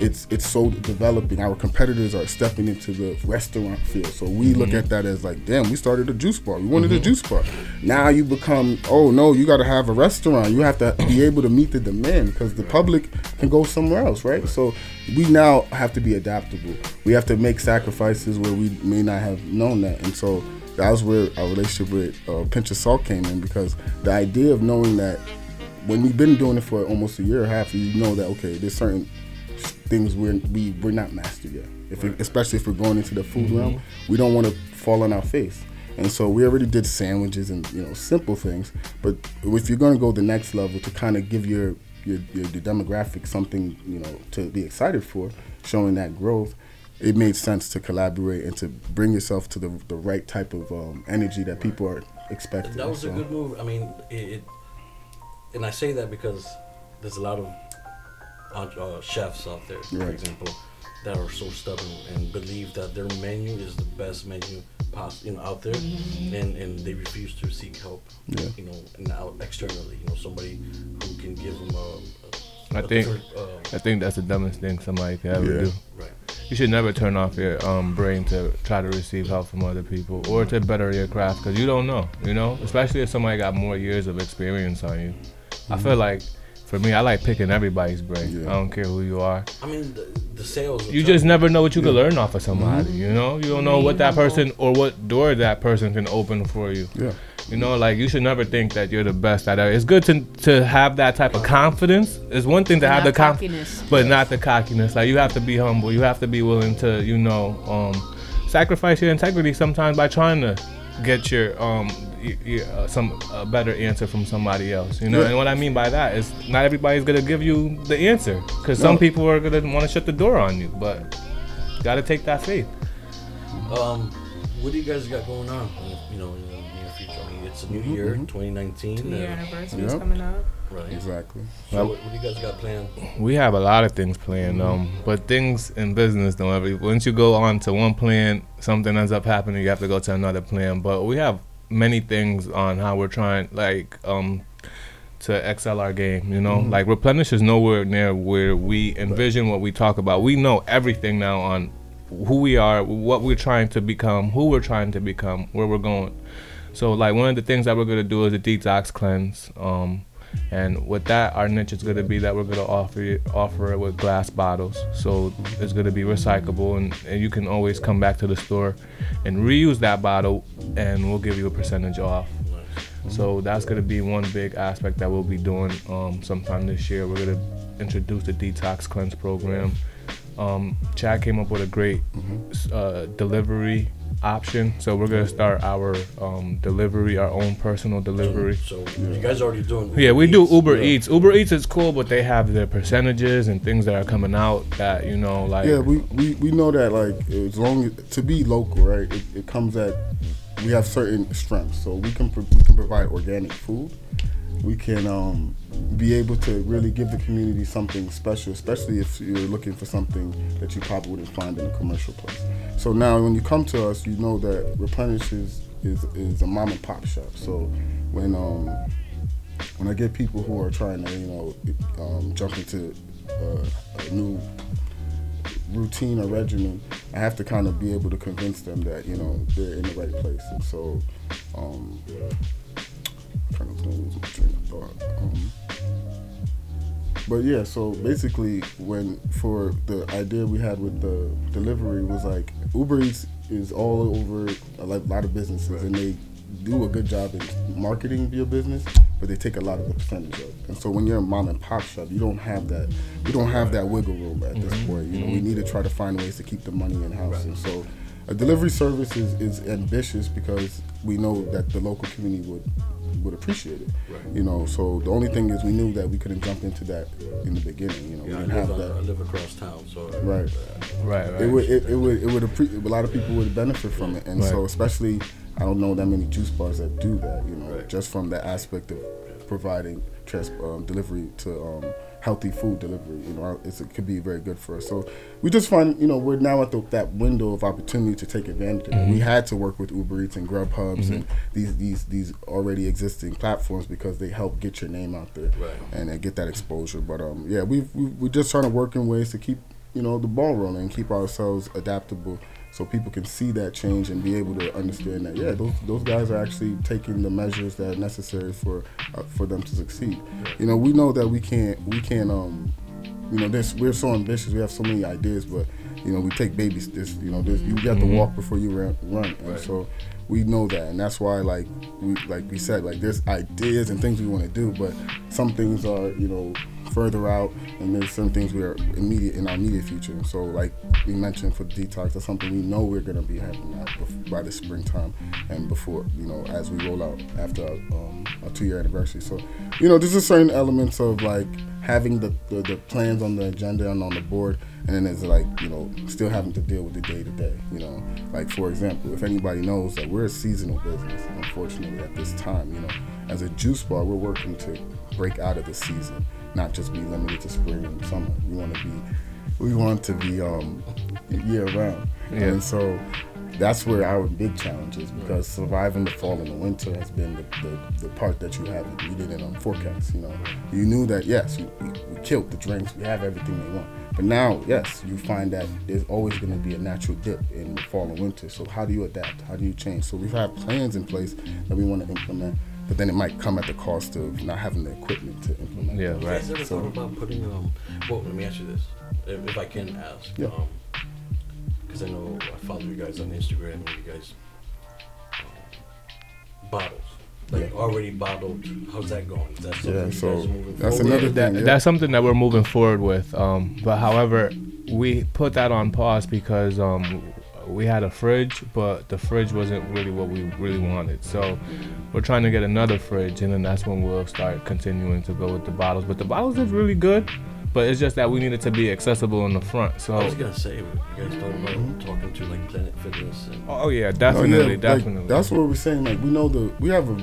[0.00, 1.40] it's it's so developing.
[1.40, 4.06] Our competitors are stepping into the restaurant field.
[4.06, 6.58] So we look at that as like damn we started a juice bar.
[6.58, 7.42] We wanted a juice bar.
[7.82, 10.50] Now you become oh no you got to have a restaurant.
[10.50, 14.04] You have to be able to meet the demand because the public can go somewhere
[14.04, 14.46] else right?
[14.48, 14.74] So
[15.16, 16.74] we now have to be adaptable.
[17.04, 20.00] We have to make sacrifices where we may not have known that.
[20.02, 20.42] And so
[20.76, 24.52] that was where our relationship with uh, pinch of salt came in because the idea
[24.52, 25.18] of knowing that
[25.86, 28.26] when we've been doing it for almost a year and a half you know that
[28.26, 29.08] okay there's certain
[29.92, 31.66] things we're we, we're not mastered yet.
[31.90, 35.02] If it, especially if we're going into the food realm, we don't want to fall
[35.02, 35.62] on our face.
[35.98, 38.72] And so we already did sandwiches and you know simple things,
[39.02, 41.76] but if you're going to go the next level to kind of give your
[42.06, 45.30] your, your the demographic something you know to be excited for,
[45.62, 46.54] showing that growth,
[46.98, 50.72] it made sense to collaborate and to bring yourself to the the right type of
[50.72, 52.78] um, energy that people are expecting.
[52.78, 53.60] That was a good move.
[53.60, 54.44] I mean, it, it
[55.52, 56.48] and I say that because
[57.02, 57.46] there's a lot of
[58.54, 60.48] uh, uh, chefs out there, for example,
[61.04, 65.32] that are so stubborn and believe that their menu is the best menu pos- you
[65.32, 68.04] know out there, and and they refuse to seek help.
[68.28, 68.46] Yeah.
[68.56, 70.58] You know, and out externally, you know, somebody
[71.02, 71.78] who can give them a.
[71.78, 75.44] a I a think- different, uh, I think that's the dumbest thing somebody could ever
[75.44, 75.64] Yeah.
[75.64, 75.72] do.
[75.96, 76.10] right.
[76.48, 79.82] You should never turn off your um, brain to try to receive help from other
[79.82, 82.58] people or to better your craft because you don't know, you know?
[82.62, 85.14] Especially if somebody got more years of experience on you.
[85.70, 86.20] I feel like,
[86.72, 88.28] for me, I like picking everybody's brain.
[88.28, 88.44] Mm-hmm.
[88.44, 88.50] Yeah.
[88.50, 89.44] I don't care who you are.
[89.62, 90.04] I mean, the,
[90.36, 90.90] the sales.
[90.90, 92.60] You just never know what you could learn off of Mm-hmm.
[92.60, 93.36] somebody, you know?
[93.36, 96.88] You don't know what that person or what door that person can open for you.
[96.94, 97.12] yeah.
[97.50, 99.74] You know, like you should never think that you're the best at it.
[99.74, 102.18] It's good to to have that type of confidence.
[102.30, 103.90] It's one thing to have the confidence, cockiness.
[103.90, 104.94] but not the cockiness.
[104.96, 105.92] Like you have to be humble.
[105.92, 107.94] You have to be willing to, you know, um,
[108.48, 110.56] sacrifice your integrity sometimes by trying to
[111.02, 111.90] get your um
[112.22, 115.00] y- y- uh, some a better answer from somebody else.
[115.00, 115.28] You know, Yeah.
[115.28, 118.78] and what I mean by that is not everybody's gonna give you the answer because
[118.78, 121.16] some people are gonna want to shut the door on you, but
[121.76, 122.66] you gotta take that faith.
[123.78, 124.10] Um,
[124.60, 125.68] what do you guys got going on?
[126.12, 127.12] You know, in the near future.
[127.26, 128.96] I mean, it's a new year, 2019.
[128.98, 129.98] Two year uh, anniversary is Yeah.
[129.98, 130.44] coming up.
[130.70, 130.90] right.
[130.92, 131.42] Exactly.
[131.70, 132.88] So, what, what do you guys got planned?
[133.18, 136.76] We have a lot of things planned, um, but things in business don't ever.
[136.76, 139.62] Once you go on to one plan, something ends up happening.
[139.62, 140.80] You have to go to another plan.
[140.80, 141.40] But we have
[141.72, 144.42] many things on how we're trying, like, um,
[145.20, 146.32] to excel our game.
[146.32, 150.22] You know, like replenish is nowhere near where we envision what we talk about.
[150.22, 151.72] We know everything now on
[152.26, 155.78] who we are, what we're trying to become, who we're trying to become, where we're
[155.78, 156.14] going.
[156.72, 159.50] So, like, one of the things that we're gonna do is a detox cleanse.
[159.56, 160.04] Um,
[160.50, 163.22] and with that, our niche is going to be that we're going to offer it,
[163.32, 164.78] offer it with glass bottles.
[164.92, 168.36] So it's going to be recyclable, and, and you can always come back to the
[168.36, 168.76] store
[169.24, 170.44] and reuse that bottle,
[170.76, 172.28] and we'll give you a percentage off.
[173.08, 176.88] So that's going to be one big aspect that we'll be doing um, sometime this
[176.88, 177.08] year.
[177.08, 179.72] We're going to introduce the detox cleanse program.
[180.38, 182.02] Um, Chag came up with a great
[182.72, 183.90] uh, delivery
[184.22, 188.56] option, so we're going to start our um, delivery, our own personal delivery.
[188.56, 189.92] So, you guys already doing?
[189.98, 190.82] Yeah, we do Uber Yeah.
[190.84, 191.08] Eats.
[191.08, 194.68] Uber Eats is cool, but they have their percentages and things that are coming out
[194.72, 198.22] that you know, like Yeah, we, we, we know that like as long as to
[198.22, 199.12] be local, right?
[199.12, 199.94] It, it comes at
[200.64, 203.90] we have certain strengths, so we can pro- we can provide organic food.
[204.62, 205.56] We can um,
[205.96, 210.30] be able to really give the community something special, especially if you're looking for something
[210.58, 212.40] that you probably wouldn't find in a commercial place.
[212.76, 216.70] So now, when you come to us, you know that Replenish is is, a mom
[216.70, 217.34] and pop shop.
[217.34, 217.70] So
[218.12, 218.66] when um,
[219.78, 221.54] when I get people who are trying to you know
[221.98, 222.94] um, jump into
[223.30, 223.64] uh,
[223.98, 224.40] a new
[225.70, 226.80] routine or regimen,
[227.14, 229.82] I have to kind of be able to convince them that you know they're in
[229.82, 230.42] the right place.
[230.50, 231.00] And so,
[231.54, 232.02] um,
[233.34, 235.02] I'm trying to lose my train of thought.
[235.18, 235.52] Um,
[237.28, 242.52] but yeah, so basically, when for the idea we had with the delivery was like
[242.74, 246.16] Uber Eats is all over a lot, of businesses, and they
[246.64, 248.84] do a good job in marketing your business,
[249.20, 250.48] but they take a lot of the percentage of.
[250.48, 250.54] it.
[250.68, 252.92] And so when you're a mom and pop shop, you don't have that.
[253.24, 255.06] You don't have that wiggle room at this point.
[255.08, 257.44] You know, we need to try to find ways to keep the money in house,
[257.44, 257.86] and so.
[258.28, 262.62] A delivery service is, is ambitious because we know that the local community would
[263.22, 263.88] would appreciate it.
[264.10, 264.20] Right.
[264.34, 267.08] You know, so the only thing is we knew that we couldn't jump into that
[267.44, 268.10] in the beginning.
[268.10, 268.90] You know, Yeah, we didn't live, have on, that.
[268.92, 270.50] I live across town, so I- Right.
[271.04, 271.42] Right, right.
[271.42, 272.42] It would, it, it would, it would.
[272.42, 275.20] Appre- a lot of people would benefit from it, and so especially,
[275.58, 277.44] I don't know that many juice bars that do that.
[277.48, 277.88] You know, Right.
[277.88, 278.98] just from the aspect of
[279.46, 281.84] providing trans- um, delivery to um,
[282.22, 283.20] healthy food delivery.
[283.26, 284.88] You know, it's, it could be very good for us.
[284.88, 285.04] So
[285.42, 288.46] we just find, you know, we're now at the, that window of opportunity to take
[288.48, 289.08] advantage of it.
[289.10, 293.34] We had to work with Uber Eats and Grubhubs and these these these already existing
[293.34, 295.74] platforms because they help get your name out there Right.
[295.92, 297.00] and, and get that exposure.
[297.00, 299.58] But um, yeah, we've, we we're just trying to work in ways to keep
[299.94, 302.38] you know the ball rolling and keep ourselves adaptable
[302.72, 306.02] so people can see that change and be able to understand that yeah those those
[306.02, 308.82] guys are actually taking the measures that are necessary for
[309.14, 310.20] uh, for them to succeed.
[310.58, 312.72] You know we know that we can't we can't um
[313.30, 315.66] you know this we're so ambitious we have so many ideas but
[316.04, 318.70] you know we take babies this you know this you got to walk before you
[318.70, 319.24] run, run.
[319.24, 319.60] and Right.
[319.60, 319.86] so
[320.28, 321.66] we know that and that's why like
[322.00, 324.92] we like we said like there's ideas and things we want to do but
[325.30, 326.52] some things are you know
[326.92, 330.44] further out and there's some things we are immediate in our immediate future and so
[330.44, 330.72] like
[331.06, 333.88] we mentioned for detox that's something we know we're going to be having that
[334.30, 335.12] by the springtime
[335.48, 339.20] and before you know as we roll out after our, um, our two year anniversary
[339.22, 339.38] so
[339.80, 341.46] you know there's just certain elements of like
[341.80, 345.24] having the, the, the plans on the agenda and on the board and then there's
[345.24, 348.02] like you know still having to deal with the day to day you know.
[348.32, 352.72] Like for example if anybody knows that we're a seasonal business unfortunately at this time
[352.74, 352.88] you know
[353.28, 354.78] as a juice bar we're working to
[355.16, 356.24] break out of the season
[356.54, 358.30] not just be limited to spring and summer.
[358.48, 358.90] We want to be
[359.58, 360.82] we want to be um
[361.30, 362.08] year round.
[362.30, 362.38] Yeah.
[362.38, 362.98] and so
[363.58, 367.36] that's where our big challenge is because surviving the fall and the winter has been
[367.36, 370.34] the, the, the part that you haven't you didn't um, forecast you know.
[370.72, 373.88] You knew that yes you, we, we killed the drinks we have everything they want
[374.14, 377.74] but now yes you find that there's always going to be a natural dip in
[377.74, 380.32] the fall and winter so how do you adapt how do you change so we've
[380.32, 381.34] had plans in place
[381.68, 382.56] that we want to implement
[382.88, 385.98] but then it might come at the cost of not having the equipment to implement
[385.98, 386.22] Yeah, those.
[386.22, 386.56] You guys right.
[386.56, 387.72] ever So- thought about putting um?
[388.10, 388.82] Well, let me ask you this,
[389.26, 390.36] if, if I can ask.
[390.36, 390.46] Yeah.
[390.48, 390.66] Um,
[391.86, 393.74] because I know I follow you guys on Instagram.
[393.74, 394.34] and You guys
[395.38, 397.00] um, bottles,
[397.52, 398.64] like already bottled.
[398.92, 399.52] How's that going?
[399.52, 401.06] Is that something Yeah, you so guys moving that's forward?
[401.06, 401.34] another with?
[401.36, 401.64] that, thing, yeah.
[401.64, 403.34] that's something that we're moving forward with.
[403.34, 404.50] Um, but however,
[404.90, 407.32] we put that on pause because um,
[407.66, 411.22] we had a fridge, but the fridge wasn't really what we really wanted.
[411.24, 411.58] So
[412.12, 415.52] we're trying to get another fridge, and then that's when we'll start continuing to go
[415.52, 416.04] with the bottles.
[416.04, 417.30] But the bottles is really good,
[417.72, 420.00] but it's just that we need it to be accessible in the front.
[420.00, 420.24] So I So.
[420.26, 423.82] was gonna say, you guys thought about talking to like Planet Fitness and Oh yeah,
[423.84, 425.26] Oh, yeah, definitely, oh, like, definitely.
[425.28, 426.04] that's what we're saying.
[426.04, 427.16] Like we know the we have a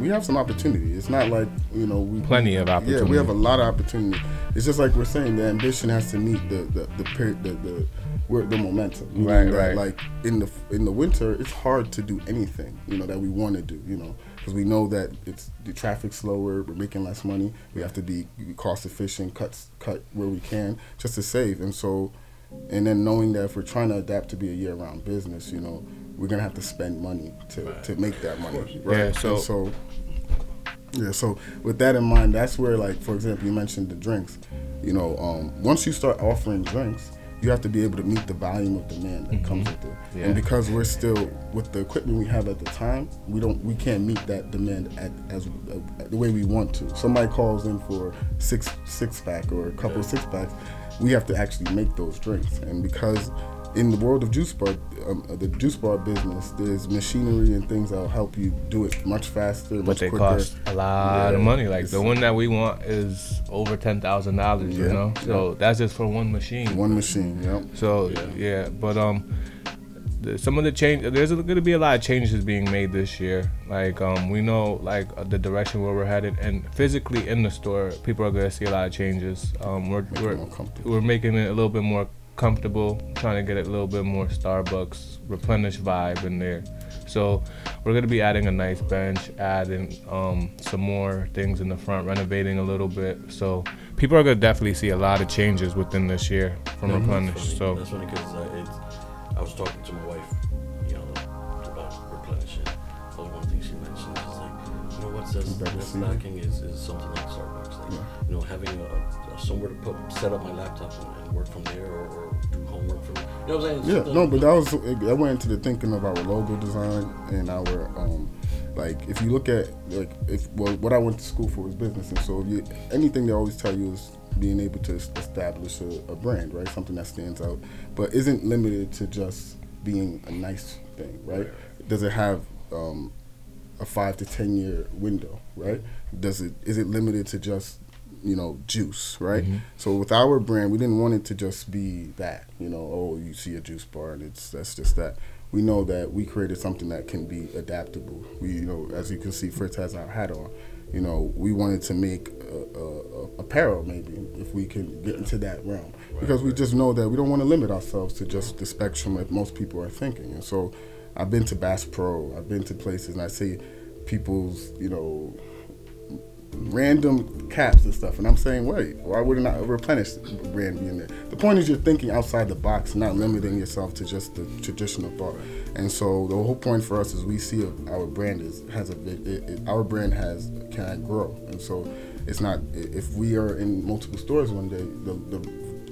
[0.00, 0.94] we have some opportunity.
[0.94, 3.04] It's not like you know we Plenty of opportunity.
[3.04, 4.20] Yeah, we have a lot of opportunity.
[4.54, 7.50] It's just like we're saying, the ambition has to meet the the the period the
[7.50, 7.86] the,
[8.28, 9.08] we're, the momentum.
[9.12, 9.76] Meaning Right, that, right.
[9.76, 13.28] Like in the in the winter, it's hard to do anything you know that we
[13.28, 13.82] want to do.
[13.86, 16.62] You know because we know that it's the traffic's slower.
[16.62, 17.52] We're making less money.
[17.74, 21.60] We have to be cost efficient, cut cut where we can just to save.
[21.60, 22.12] And so,
[22.70, 25.50] and then knowing that if we're trying to adapt to be a year round business,
[25.50, 28.80] you know, we're gonna have to spend money to, to make that money.
[28.84, 28.98] Right.
[28.98, 29.72] Yeah, so- And so
[30.92, 34.38] yeah, so with that in mind, that's where, like, for example, you mentioned the drinks.
[34.82, 37.10] You know, um, once you start offering drinks,
[37.44, 39.92] you have to be able to meet the volume of demand that comes with it.
[40.16, 40.24] Yeah.
[40.24, 43.74] And because we're still with the equipment we have at the time, we don't, we
[43.74, 45.78] can't meet that demand at, as uh,
[46.08, 46.96] the way we want to.
[46.96, 50.54] Somebody calls in for six six pack or a couple of six packs,
[51.00, 52.58] we have to actually make those drinks.
[52.58, 53.30] And because
[53.76, 54.74] in the world of juice bar,
[55.06, 59.26] um, the juice bar business, there's machinery and things that'll help you do it much
[59.26, 60.24] faster, but much they quicker.
[60.24, 61.66] cost a lot of money.
[61.66, 64.76] Like the one that we want is over ten thousand dollars.
[64.76, 66.76] You know, so that's just for one machine.
[66.76, 67.64] One machine, yep.
[67.74, 69.34] So yeah, but um,
[70.20, 72.92] the, some of the change there's going to be a lot of changes being made
[72.92, 73.50] this year.
[73.68, 77.50] Like um, we know like uh, the direction where we're headed, and physically in the
[77.50, 79.52] store, people are going to see a lot of changes.
[79.60, 80.36] Um, we're Make we're
[80.84, 84.26] we're making it a little bit more comfortable, trying to get a little bit more
[84.26, 86.62] Starbucks replenish vibe in there.
[87.06, 87.42] So
[87.84, 92.06] we're gonna be adding a nice bench, adding um, some more things in the front,
[92.06, 93.18] renovating a little bit.
[93.28, 93.62] So
[93.96, 97.34] people are gonna definitely see a lot of changes within this year from That's replenish.
[97.34, 97.56] funny.
[97.56, 98.90] So that's funny because uh.
[99.36, 100.34] I was talking to my wife,
[100.88, 101.02] you know,
[101.64, 102.64] about replenishing.
[102.64, 104.16] That was one thing she mentioned.
[104.18, 104.50] She's like,
[104.92, 107.80] you know, what's that's, Better that's lacking is, is something like Starbucks.
[107.82, 108.04] Like, Yeah.
[108.28, 111.48] you know, having a, a somewhere to put set up my laptop and, and work
[111.48, 112.23] from there, or, or do homework from.
[113.46, 114.06] You know what I'm saying?
[114.06, 117.50] Yeah, no, but that was that went into the thinking of our logo design and
[117.50, 118.30] our um,
[118.74, 121.74] like if you look at like if well what I went to school for was
[121.74, 125.80] business, and so if you anything they always tell you is being able to establish
[125.82, 126.66] a, a brand, right?
[126.68, 127.58] Something that stands out,
[127.94, 131.46] but isn't limited to just being a nice thing, right?
[131.86, 133.12] Does it have um,
[133.78, 135.82] a five to ten year window, right?
[136.18, 137.78] Does it is it limited to just
[138.24, 139.44] you know juice, right?
[139.76, 143.16] So with our brand, we didn't want it to just be that, you know, oh
[143.22, 145.16] you see a juice bar and it's that's just that.
[145.52, 148.24] We know that we created something that can be adaptable.
[148.40, 150.50] We you know as you can see, Fritz has our hat on.
[150.92, 155.38] You know, we wanted to make uh, uh, apparel maybe if we can get into
[155.38, 158.58] that realm because we just know that we don't want to limit ourselves to just
[158.58, 160.32] the spectrum that most people are thinking.
[160.32, 160.72] And so,
[161.16, 163.58] I've been to Bass Pro, I've been to places, and I see
[164.06, 165.34] people's you know
[166.52, 170.12] random caps and stuff, and I'm saying, wait, why wouldn't replenish
[170.52, 171.08] brand be in there?
[171.30, 175.10] The point is you're thinking outside the box, not limiting yourself to just the traditional
[175.16, 175.38] thought.
[175.76, 179.00] And so the whole point for us is we see our brand is has a
[179.08, 181.88] it, it, our brand has can grow, and so
[182.26, 185.38] it's not if we are in multiple stores one day, the, the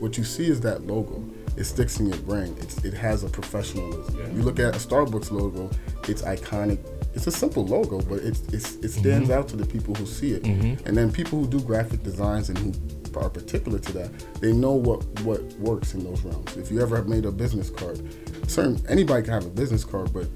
[0.00, 1.22] what you see is that logo.
[1.56, 2.56] It sticks in your brain.
[2.60, 4.36] It's, it has a professionalism.
[4.36, 5.70] You look at a Starbucks logo,
[6.08, 6.78] it's iconic.
[7.14, 10.32] It's a simple logo, but it's, it's it stands out to the people who see
[10.32, 10.46] it.
[10.86, 12.72] And then people who do graphic designs and who
[13.20, 16.56] are particular to that, they know what what works in those realms.
[16.56, 18.00] If you ever have made a business card,
[18.48, 20.26] certain anybody can have a business card, but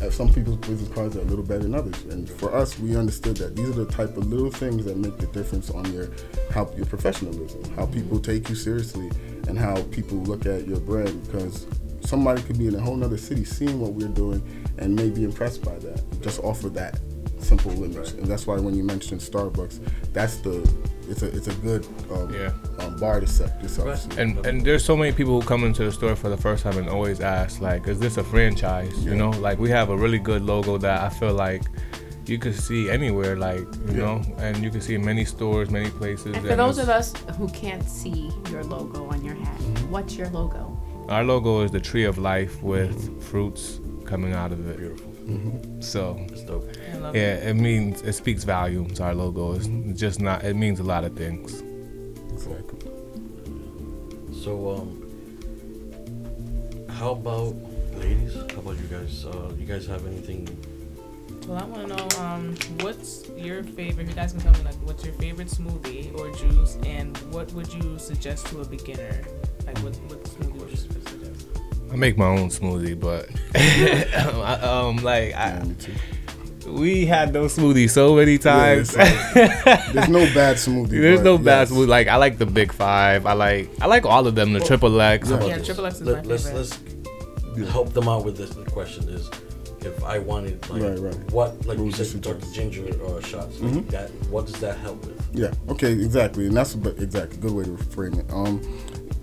[0.00, 2.00] uh, some people's business cards are a little better than others.
[2.04, 5.16] And for us, we understood that these are the type of little things that make
[5.16, 6.08] the difference on your
[6.52, 9.10] how your professionalism, how people take you seriously,
[9.46, 11.24] and how people look at your brand.
[11.26, 11.66] Because
[12.00, 14.42] somebody could be in a whole nother city seeing what we're doing
[14.78, 16.02] and may be impressed by that.
[16.20, 16.98] Just offer that
[17.38, 19.78] simple image, and that's why when you mentioned Starbucks,
[20.12, 20.68] that's the
[21.08, 22.50] it's a it's a good um, Yeah.
[22.80, 23.86] um, bar to set yourself.
[24.08, 24.18] Right.
[24.18, 26.76] and and there's so many people who come into the store for the first time
[26.78, 30.18] and always ask like is this a franchise you know like we have a really
[30.18, 31.62] good logo that i feel like
[32.28, 33.96] you could see anywhere like you Yeah.
[34.06, 37.12] know and you can see in many stores many places And for those of us
[37.38, 39.90] who can't see your logo on your hat, Mm-hmm.
[39.90, 40.76] what's your logo?
[41.08, 45.12] our logo is the tree of life with fruits coming out of it Beautiful.
[45.80, 46.68] so It's dope.
[46.92, 47.48] I love yeah it.
[47.50, 49.66] it means it speaks volumes our logo is
[50.00, 51.62] just not it means a lot of things
[52.34, 52.90] Exactly.
[54.44, 54.88] So, um,
[56.98, 57.54] how about
[57.96, 58.34] ladies?
[58.34, 59.24] How about you guys?
[59.24, 60.46] Uh, you guys have anything?
[61.46, 64.04] Well, I want to know um, what's your favorite.
[64.04, 67.52] If you guys can tell me, like, what's your favorite smoothie or juice, and what
[67.52, 69.22] would you suggest to a beginner?
[69.66, 71.02] Like, what what smoothie would you suggest?
[71.92, 75.94] i make my own smoothie but I, um like Yeah, I, me too.
[76.72, 79.14] we had those smoothies so many times Yeah,
[79.86, 80.88] so there's no bad smoothie.
[81.00, 81.86] There's but no bad smoothie.
[81.86, 83.24] Like I like the Big Five.
[83.24, 84.52] I like I like all of them.
[84.52, 85.28] The Triple X.
[85.30, 85.36] Yeah.
[85.36, 85.66] How about Yeah, this?
[85.66, 87.56] Triple X is Let, my let's favorite.
[87.56, 88.50] let's help them out with this.
[88.50, 89.30] The question is,
[89.86, 91.32] if I wanted like Right, right.
[91.32, 92.46] what like you you said, Dr.
[92.52, 93.60] Ginger uh, shots.
[93.60, 93.88] Like Mhm.
[93.90, 94.10] that.
[94.30, 95.20] What does that help with?
[95.32, 95.52] Yeah.
[95.68, 95.92] Okay.
[95.92, 96.46] Exactly.
[96.46, 98.26] And that's exactly good way to frame it.
[98.30, 98.60] Um,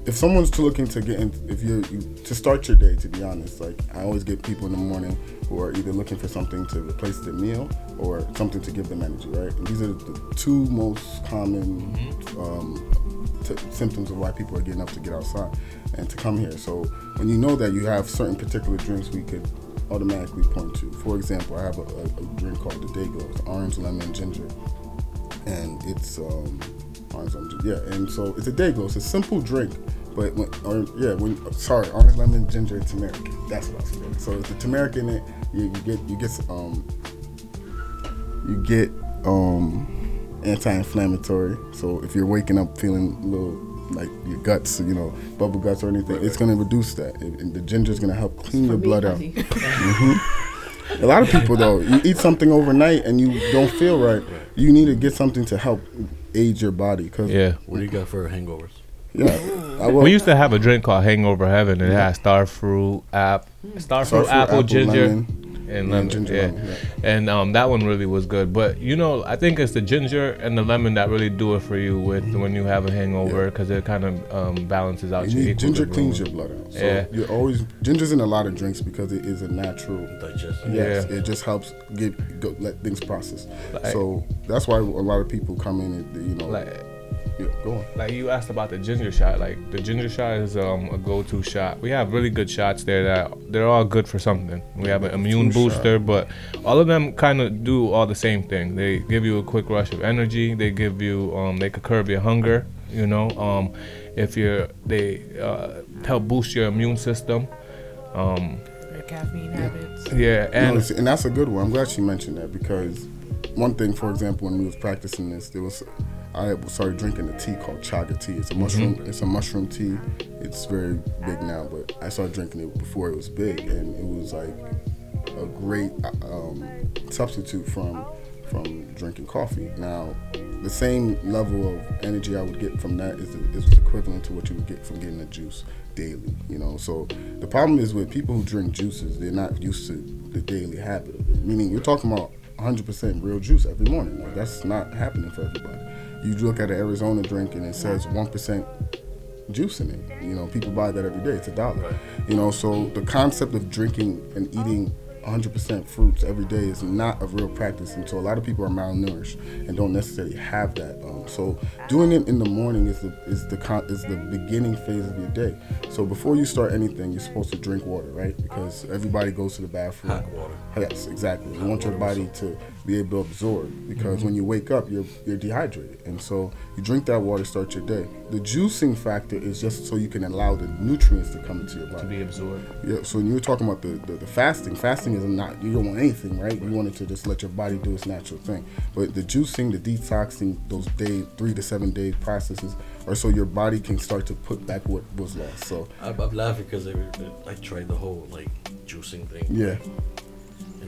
[0.06, 3.24] if someone's looking to get in, if you're you, to start your day, to be
[3.24, 6.66] honest, like I always get people in the morning who are either looking for something
[6.68, 9.54] to replace their meal or something to give them energy, right?
[9.58, 11.96] And these are the two most common
[12.38, 12.84] um,
[13.46, 15.52] t- symptoms of why people are getting up to get outside
[15.98, 16.58] and to come here.
[16.58, 16.84] So
[17.18, 19.48] when you know that you have certain particular drinks, we could
[19.94, 20.92] automatically point to.
[20.92, 23.30] For example, I have a, a, a drink called the Day Glow.
[23.30, 24.48] It's orange, lemon, ginger
[25.46, 26.60] and it's um
[27.14, 27.68] orange lemon ginger.
[27.68, 28.86] Yeah, and so it's a day glow.
[28.86, 29.74] It's a simple drink,
[30.16, 33.16] but when or yeah, when sorry, orange lemon ginger turmeric.
[33.50, 34.18] That's what I was saying.
[34.20, 35.24] So it's the turmeric in it.
[35.54, 36.86] You, you get you get um
[38.48, 38.90] you get
[39.26, 39.90] um
[40.44, 41.58] anti-inflammatory.
[41.74, 45.84] So if you're waking up feeling a little like your guts, you know, bubble guts
[45.84, 47.16] or anything, it's gonna reduce that.
[47.22, 49.14] And, and the ginger is gonna help clean your blood out.
[49.14, 49.34] honey.
[49.34, 51.04] Mm-hmm.
[51.04, 54.24] A lot of people though, you eat something overnight and you don't feel right.
[54.56, 55.82] You need to get something to help
[56.36, 57.10] aid your body.
[57.10, 57.54] Cause yeah, Yeah.
[57.66, 58.72] What do you got for hangovers?
[59.16, 60.02] I will.
[60.02, 61.82] We used to have a drink called Hangover Heaven.
[61.82, 64.32] It had star fruit, app, star fruit, Starfruit, hmm.
[64.32, 65.43] apple, ginger, lemon,
[65.74, 66.10] and yeah, lemon.
[66.10, 66.42] ginger yeah.
[66.48, 66.76] lemon, yeah.
[67.04, 68.54] And um, that one really was good.
[68.54, 71.62] But you know, I think it's the ginger and the lemon that really do it
[71.62, 75.30] for you with when you have a hangover because it kind of um, balances out
[75.30, 76.12] You your need, ginger equilibrium.
[76.14, 76.74] cleans your blood out.
[76.74, 77.06] So Yeah.
[77.12, 80.06] you're always ginger's in a lot of drinks because it is a natural.
[80.20, 80.74] Digestion.
[80.74, 81.18] Yes, Yeah.
[81.18, 83.48] it just helps get go, let things process.
[83.74, 86.68] Like- so that's why a lot of people come in and you know, Like,
[87.40, 87.86] yeah, go on.
[87.96, 89.40] like you asked about the ginger shot.
[89.40, 91.80] Like the ginger shot is um, a go-to shot.
[91.80, 94.62] We have really good shots there that they're all good for something.
[94.76, 96.28] We have an immune Go-to booster, but
[96.64, 98.76] all of them kind of do all the same thing.
[98.76, 100.54] They give you a quick rush of energy.
[100.54, 102.66] They give you um, they could curb your hunger.
[102.92, 103.74] You know, um,
[104.16, 107.48] if you're they uh, help boost your immune system.
[108.14, 108.60] Um,
[108.94, 110.06] Your caffeine habits.
[110.14, 111.66] yeah, No, and it's- and that's a good one.
[111.66, 113.08] I'm glad she mentioned that because
[113.56, 115.82] one thing, for example, when we was practicing this, there was
[116.36, 118.34] I started drinking a tea called chaga tea.
[118.34, 119.02] It's a mushroom.
[119.06, 119.98] It's a mushroom tea.
[120.42, 124.06] It's very big now, but I started drinking it before it was big, and it
[124.06, 124.56] was like
[125.38, 125.92] a great
[126.24, 128.06] um, substitute from
[128.50, 129.72] from drinking coffee.
[129.78, 130.16] Now,
[130.62, 134.50] the same level of energy I would get from that is, is equivalent to what
[134.50, 135.64] you would get from getting a juice
[135.96, 136.36] daily.
[136.50, 137.08] You know, so
[137.40, 139.94] the problem is with people who drink juices, they're not used to
[140.32, 141.44] the daily habit of it.
[141.44, 144.24] Meaning, you're talking about 100% real juice every morning.
[144.24, 145.93] Like, that's not happening for everybody.
[146.24, 149.00] You look at an Arizona drink and it says 1%
[149.52, 150.24] juice in it.
[150.24, 151.38] You know, people buy that every day.
[151.38, 151.98] It's a dollar.
[152.28, 154.94] You know, so the concept of drinking and eating
[155.24, 158.66] 100% fruits every day is not a real practice, and so a lot of people
[158.66, 161.02] are malnourished and don't necessarily have that.
[161.04, 161.58] Um, so
[161.88, 165.18] doing it in the morning is the is the con- is the beginning phase of
[165.18, 165.58] your day.
[165.90, 168.36] So before you start anything, you're supposed to drink water, right?
[168.36, 170.12] Because everybody goes to the bathroom.
[170.12, 170.58] Hot water.
[170.78, 171.58] Yes, exactly.
[171.58, 174.26] You want your body to be able to absorb because mm-hmm.
[174.26, 177.86] when you wake up, you're you're dehydrated, and so you drink that water, start your
[177.86, 178.08] day.
[178.30, 181.88] The juicing factor is just so you can allow the nutrients to come into your
[181.88, 182.02] body.
[182.02, 182.66] To be absorbed.
[182.86, 185.74] Yeah, so when you were talking about the, the, the fasting, fasting is not, you
[185.74, 186.60] don't want anything, right?
[186.60, 188.66] You want it to just let your body do its natural thing.
[188.96, 192.76] But the juicing, the detoxing, those day, three to seven day processes
[193.08, 195.66] are so your body can start to put back what was lost.
[195.66, 196.94] So, I'm, I'm laughing because I,
[197.48, 198.50] I tried the whole like
[198.86, 199.46] juicing thing.
[199.50, 199.78] yeah.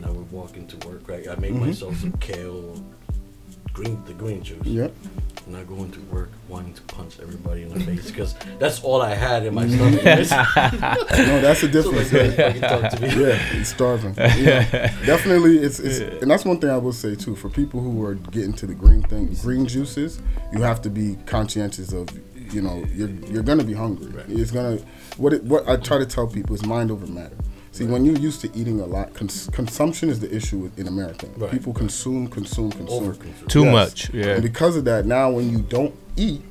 [0.05, 1.27] I would walk into work, right?
[1.27, 1.65] I made mm-hmm.
[1.65, 2.83] myself some kale,
[3.73, 4.63] green, the green juice.
[4.63, 4.93] Yep.
[5.47, 9.01] And I go into work wanting to punch everybody in the face because that's all
[9.01, 10.01] I had in my stomach.
[10.01, 12.59] No, that's the so like, difference.
[12.61, 13.27] talk to me.
[13.27, 14.15] yeah, he's starving.
[14.15, 14.69] Yeah,
[15.05, 15.59] definitely.
[15.59, 17.35] It's, it's and that's one thing I will say too.
[17.35, 20.19] For people who are getting to the green thing, green juices,
[20.51, 22.09] you have to be conscientious of.
[22.51, 24.13] You know, you're you're gonna be hungry.
[24.27, 24.79] It's gonna
[25.17, 27.35] what it, what I try to tell people is mind over matter.
[27.75, 31.27] See, when you're used to eating a lot, cons- consumption is the issue in America.
[31.35, 31.51] Right.
[31.51, 33.11] People consume, consume, consume.
[33.13, 33.47] Overconsume.
[33.49, 33.71] Too Yes.
[33.73, 34.13] much.
[34.13, 34.27] Yeah.
[34.35, 36.41] And because of that, now when you don't eat,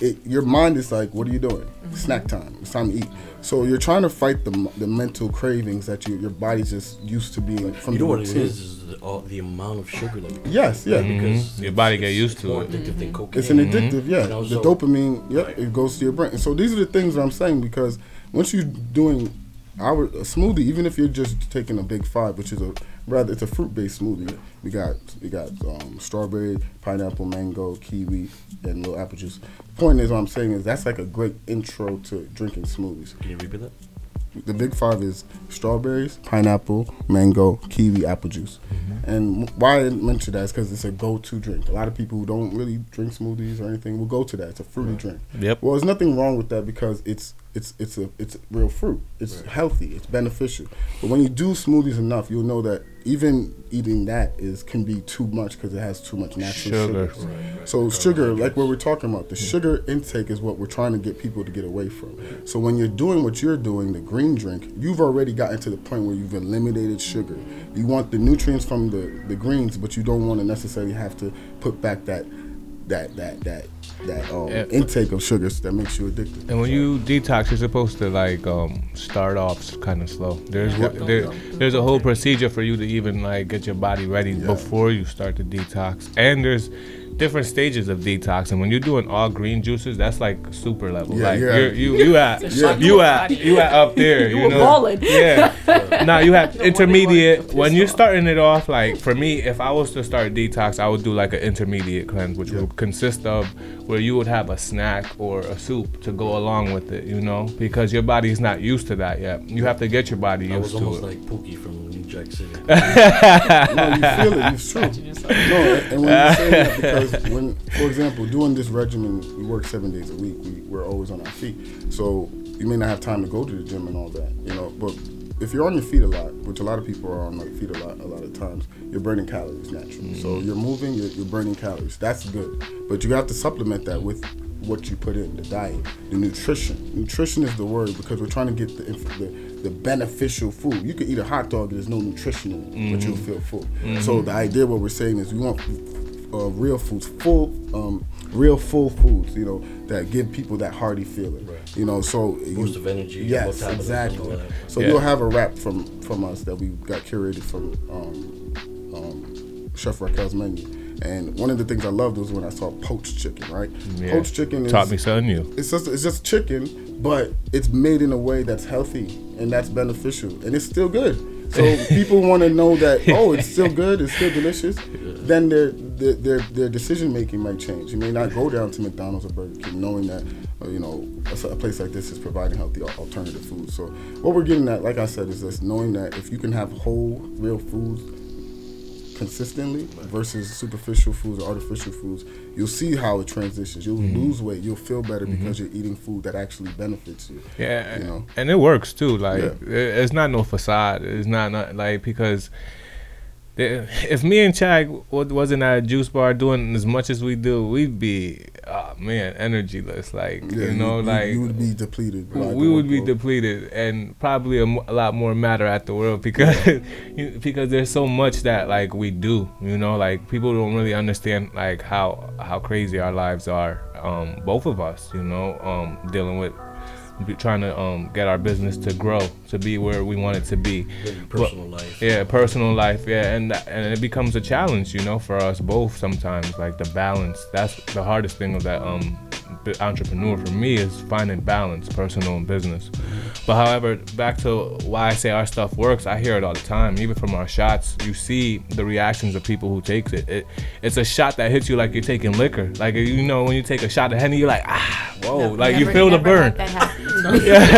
[0.00, 1.64] it, your mind is like, "What are you doing?
[1.66, 1.94] Mm-hmm.
[1.96, 2.54] Snack time.
[2.60, 3.08] It's time to eat."
[3.40, 7.34] So you're trying to fight the the mental cravings that you, your body's just used
[7.34, 8.42] to being from You the know what it routine.
[8.42, 8.60] is?
[8.60, 10.98] Is the, all, the amount of sugar that we Yes, yeah.
[11.02, 11.62] because mm-hmm.
[11.64, 12.70] Your body it's- get used to more it.
[12.70, 13.40] addictive than cocaine.
[13.40, 14.22] It's an addictive, yeah.
[14.22, 15.58] You know, the so- dopamine, yep, Right.
[15.58, 16.30] it goes to your brain.
[16.32, 17.98] And so these are the things that I'm saying because
[18.32, 19.32] once you're doing
[19.80, 22.72] our a smoothie, even if you're just taking a big five, which is a
[23.06, 24.38] rather it's a fruit based smoothie.
[24.62, 28.28] We got we got um, strawberry, pineapple, mango, kiwi,
[28.64, 29.38] and little apple juice.
[29.38, 33.18] The point is, what I'm saying is that's like a great intro to drinking smoothies.
[33.20, 33.72] Can you repeat that?
[34.44, 38.58] The big five is strawberries, pineapple, mango, kiwi, apple juice.
[39.06, 41.68] And why I mention that is because it's a go-to drink.
[41.68, 44.48] A lot of people who don't really drink smoothies or anything will go to that.
[44.48, 45.20] It's a fruity drink.
[45.38, 45.62] Yep.
[45.62, 49.00] Well, there's nothing wrong with that because it's it's it's a it's real fruit.
[49.18, 49.96] It's healthy.
[49.96, 50.66] It's beneficial.
[51.00, 55.00] But when you do smoothies enough, you'll know that even eating that is can be
[55.02, 57.14] too much because it has too much natural Sugar.
[57.14, 57.66] sugar.
[57.66, 60.98] So sugar, like what we're talking about, the sugar intake is what we're trying to
[60.98, 62.46] get people to get away from.
[62.46, 65.78] So when you're doing what you're doing, the green drink, you've already gotten to the
[65.78, 67.38] point where you've eliminated sugar.
[67.74, 71.16] You want the nutrients from the, the greens, but you don't want to necessarily have
[71.18, 72.26] to put back that
[72.88, 73.66] that that that
[74.06, 74.64] that um, Yeah.
[74.70, 76.50] intake of sugars that makes you addicted.
[76.50, 80.34] And when you detox, you're supposed to like um, start off kind of slow.
[80.50, 80.88] There's Yeah.
[80.88, 81.28] there,
[81.58, 84.46] there's a whole procedure for you to even like get your body ready Yeah.
[84.46, 86.08] before you start to detox.
[86.16, 86.70] And there's
[87.16, 88.50] different stages of detox.
[88.52, 91.18] And when you're doing all green juices, that's like super level.
[91.18, 91.56] Yeah, like yeah.
[91.56, 94.28] you're, you you at It's a shot you to at you at up there.
[94.28, 94.58] You, You were know.
[94.60, 94.98] balling.
[95.02, 95.54] Yeah.
[96.04, 97.54] now you have The one they intermediate.
[97.54, 100.88] When you're starting it off, like for me, if I was to start detox, I
[100.88, 102.60] would do like an intermediate cleanse, which Yeah.
[102.60, 103.46] would consist of
[103.86, 107.20] where you would have a snack or a soup to go along with it, you
[107.20, 109.48] know, because your body's not used to that yet.
[109.48, 111.06] You have to get your body I used to almost it.
[111.06, 112.50] like Pookie from New Jack City.
[112.68, 114.00] no, you
[114.30, 114.54] feel it.
[114.54, 114.80] It's true.
[114.82, 115.30] Scratching yourself.
[115.30, 119.64] No, and when you say that, because when, for example, doing this regimen, we work
[119.64, 120.36] seven days a week.
[120.40, 121.56] We, we're always on our feet,
[121.92, 124.54] so you may not have time to go to the gym and all that, you
[124.54, 124.70] know.
[124.70, 124.96] But
[125.40, 127.50] if you're on your feet a lot, which a lot of people are on their
[127.50, 130.14] feet a lot, a lot of times, you're burning calories naturally.
[130.20, 130.46] So mm-hmm.
[130.46, 131.96] you're moving, you're, you're burning calories.
[131.98, 134.24] That's good, but you have to supplement that with
[134.60, 136.90] what you put in the diet, the nutrition.
[136.94, 139.26] Nutrition is the word because we're trying to get the inf- the,
[139.62, 140.82] the beneficial food.
[140.82, 143.32] You could eat a hot dog, there's no nutrition in it, but you'll mm-hmm.
[143.32, 143.64] feel full.
[143.64, 144.00] Mm-hmm.
[144.00, 145.60] So the idea, what we're saying is, we want
[146.32, 149.34] uh, real foods, full, um, real full foods.
[149.36, 151.46] You know that give people that hearty feeling.
[151.46, 151.76] Right.
[151.76, 154.40] You know, so Boost you, of energy, Yes, exactly.
[154.68, 154.88] So Yeah.
[154.88, 160.00] you'll have a wrap from from us that we got curated from um, um, Chef
[160.00, 160.66] Raquel's menu.
[161.02, 163.52] And one of the things I loved was when I saw poached chicken.
[163.52, 164.12] Right, Yeah.
[164.12, 165.54] poached chicken is Taught me something new.
[165.56, 169.06] it's just it's just chicken, but it's made in a way that's healthy
[169.38, 171.16] and that's beneficial, and it's still good.
[171.50, 174.76] So people want to know that oh, it's still good, it's still delicious.
[175.26, 177.92] Then their their their, their decision making might change.
[177.92, 180.22] You may not go down to McDonald's or Burger King knowing that
[180.62, 183.70] uh, you know, a, a place like this is providing healthy alternative food.
[183.70, 183.86] So
[184.22, 186.72] what we're getting at, like I said, is this knowing that if you can have
[186.72, 188.02] whole, real foods
[189.16, 193.86] consistently versus superficial foods or artificial foods, you'll see how it transitions.
[193.86, 194.18] You'll mm-hmm.
[194.18, 194.62] lose weight.
[194.62, 195.36] You'll feel better mm-hmm.
[195.36, 197.42] because you're eating food that actually benefits you.
[197.58, 198.26] Yeah, You know?
[198.36, 199.16] and it works too.
[199.16, 199.52] Like Yeah.
[200.02, 201.02] it's not no facade.
[201.02, 202.50] It's not, not like because
[203.58, 207.36] if me and Chag wa- wasn't at a juice bar doing as much as we
[207.36, 210.12] do, we'd be oh man energyless.
[210.12, 212.32] Like Yeah, you know, like you would be depleted.
[212.34, 216.54] we would be depleted and probably a, lot more matter at the world because
[217.16, 220.94] you- because there's so much that like we do you know like people don't really
[220.94, 225.98] understand like how how crazy our lives are um both of us you know um
[226.12, 226.52] dealing with
[227.38, 230.56] trying to um get our business to grow to be where we want it to
[230.56, 230.86] be
[231.28, 232.02] personal life.
[232.02, 235.96] yeah personal life yeah and and it becomes a challenge you know for us both
[235.96, 239.18] sometimes like the balance that's the hardest thing of that um
[239.80, 242.90] entrepreneur for me is finding balance personal and business
[243.46, 246.60] but however back to why i say our stuff works i hear it all the
[246.60, 250.46] time even from our shots you see the reactions of people who takes it, it
[250.82, 253.62] it's a shot that hits you like you're taking liquor like you know when you
[253.62, 256.56] take a shot of henny you're like ah whoa like you feel the burn had
[256.56, 257.06] that happen.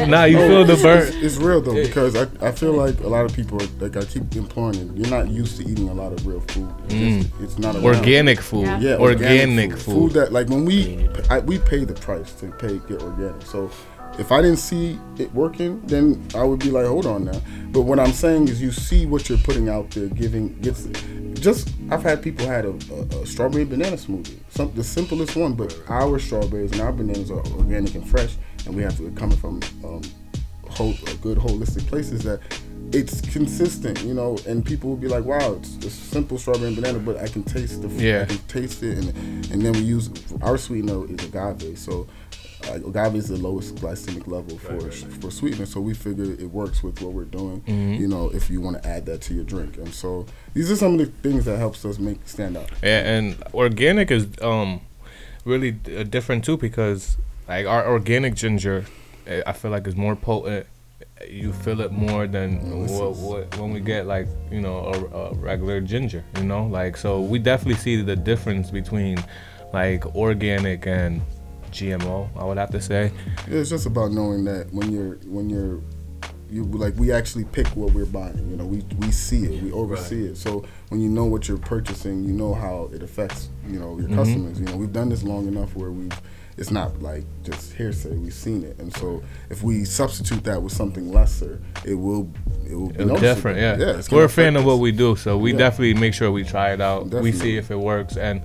[0.10, 2.98] nah you feel the It's, burn it's, it's real though because I, I feel like
[3.00, 4.96] a lot of people are, like I keep imploring it.
[4.96, 6.72] You're not used to eating a lot of real food.
[6.88, 6.94] It's,
[7.26, 7.84] just- it's not around.
[7.84, 7.96] Mm.
[7.98, 8.78] organic food Yeah.
[8.78, 10.12] Yeah, organic, food.
[10.12, 13.42] that like when we I, we pay the price to pay get organic.
[13.46, 13.70] So
[14.18, 17.40] if I didn't see it working, then I would be like, hold on now.
[17.70, 20.86] But what I'm saying is, you see what you're putting out there, giving gets
[21.34, 21.72] just.
[21.90, 25.76] I've had people had a, a, a strawberry banana smoothie, some the simplest one, but
[25.88, 28.36] our strawberries and our bananas are organic and fresh,
[28.66, 30.02] and we have to coming from um,
[30.68, 32.40] whole, good holistic places that
[32.92, 36.76] it's consistent, you know, and people will be like, "Wow, it's a simple strawberry and
[36.76, 38.22] banana, but I can taste the, Yeah.
[38.22, 39.08] I can taste it." And
[39.52, 40.10] and then we use
[40.42, 42.06] our sweetener is agave, so
[42.68, 45.66] uh, agave is the lowest glycemic level for for sweetener.
[45.66, 48.88] So we figure it works with what we're doing, you know, if you want to
[48.88, 49.76] add that to your drink.
[49.78, 52.70] And so these are some of the things that helps us make stand out.
[52.82, 54.80] Yeah, and organic is um
[55.44, 57.16] really d- uh, different too because
[57.48, 58.84] like our organic ginger,
[59.26, 60.66] eh, I feel like is more potent.
[61.28, 64.78] You feel it more than what, what, when we get like you know
[65.12, 66.24] a, a regular ginger.
[66.36, 69.22] You know, like so we definitely see the difference between
[69.72, 71.20] like organic and
[71.72, 72.28] GMO.
[72.36, 73.12] I would have to say.
[73.48, 75.80] Yeah, it's just about knowing that when you're when you're
[76.50, 78.50] you like we actually pick what we're buying.
[78.50, 80.36] You know, we we see it, we oversee it.
[80.36, 84.08] So when you know what you're purchasing, you know how it affects you know your
[84.08, 84.16] mm-hmm.
[84.16, 84.58] customers.
[84.58, 86.20] You know, we've done this long enough where we've
[86.56, 88.16] it's not like just hearsay.
[88.16, 92.30] We've seen it, and so if we substitute that with something lesser, it will
[92.68, 93.76] it will be It's different, yeah.
[93.78, 95.58] yeah it's We're a fan of what we do, so we Yeah.
[95.58, 97.08] definitely make sure we try it out.
[97.08, 98.42] We see if it works, and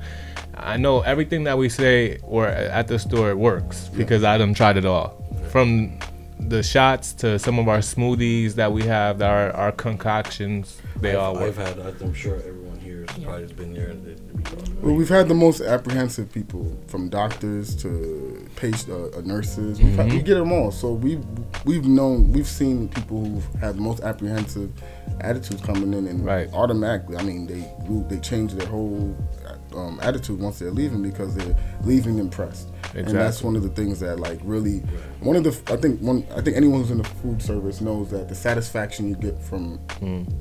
[0.55, 4.53] I know everything that we say or at the store it works because I done
[4.53, 5.99] tried it all, from
[6.39, 10.77] the shots to some of our smoothies that we have, that are our concoctions.
[11.01, 11.43] They I've, all work.
[11.43, 11.79] I've had.
[12.01, 12.64] I'm sure everyone
[13.11, 13.87] here has probably been there.
[13.89, 19.21] And it, it, Well, we've had the most apprehensive people, from doctors to patient, uh,
[19.21, 19.79] nurses.
[19.81, 20.71] We've had, we get them all.
[20.71, 21.23] So we've
[21.65, 24.71] we've known, we've seen people who've had the most apprehensive
[25.21, 26.51] attitudes coming in, and Right.
[26.53, 27.63] automatically, I mean, they
[28.09, 29.15] they change their whole
[29.75, 32.69] um, attitude once they're leaving because they're leaving impressed.
[32.93, 34.79] And that's one of the things that like really
[35.19, 38.09] one of the I think one I think anyone who's in the food service knows
[38.11, 39.79] that the satisfaction you get from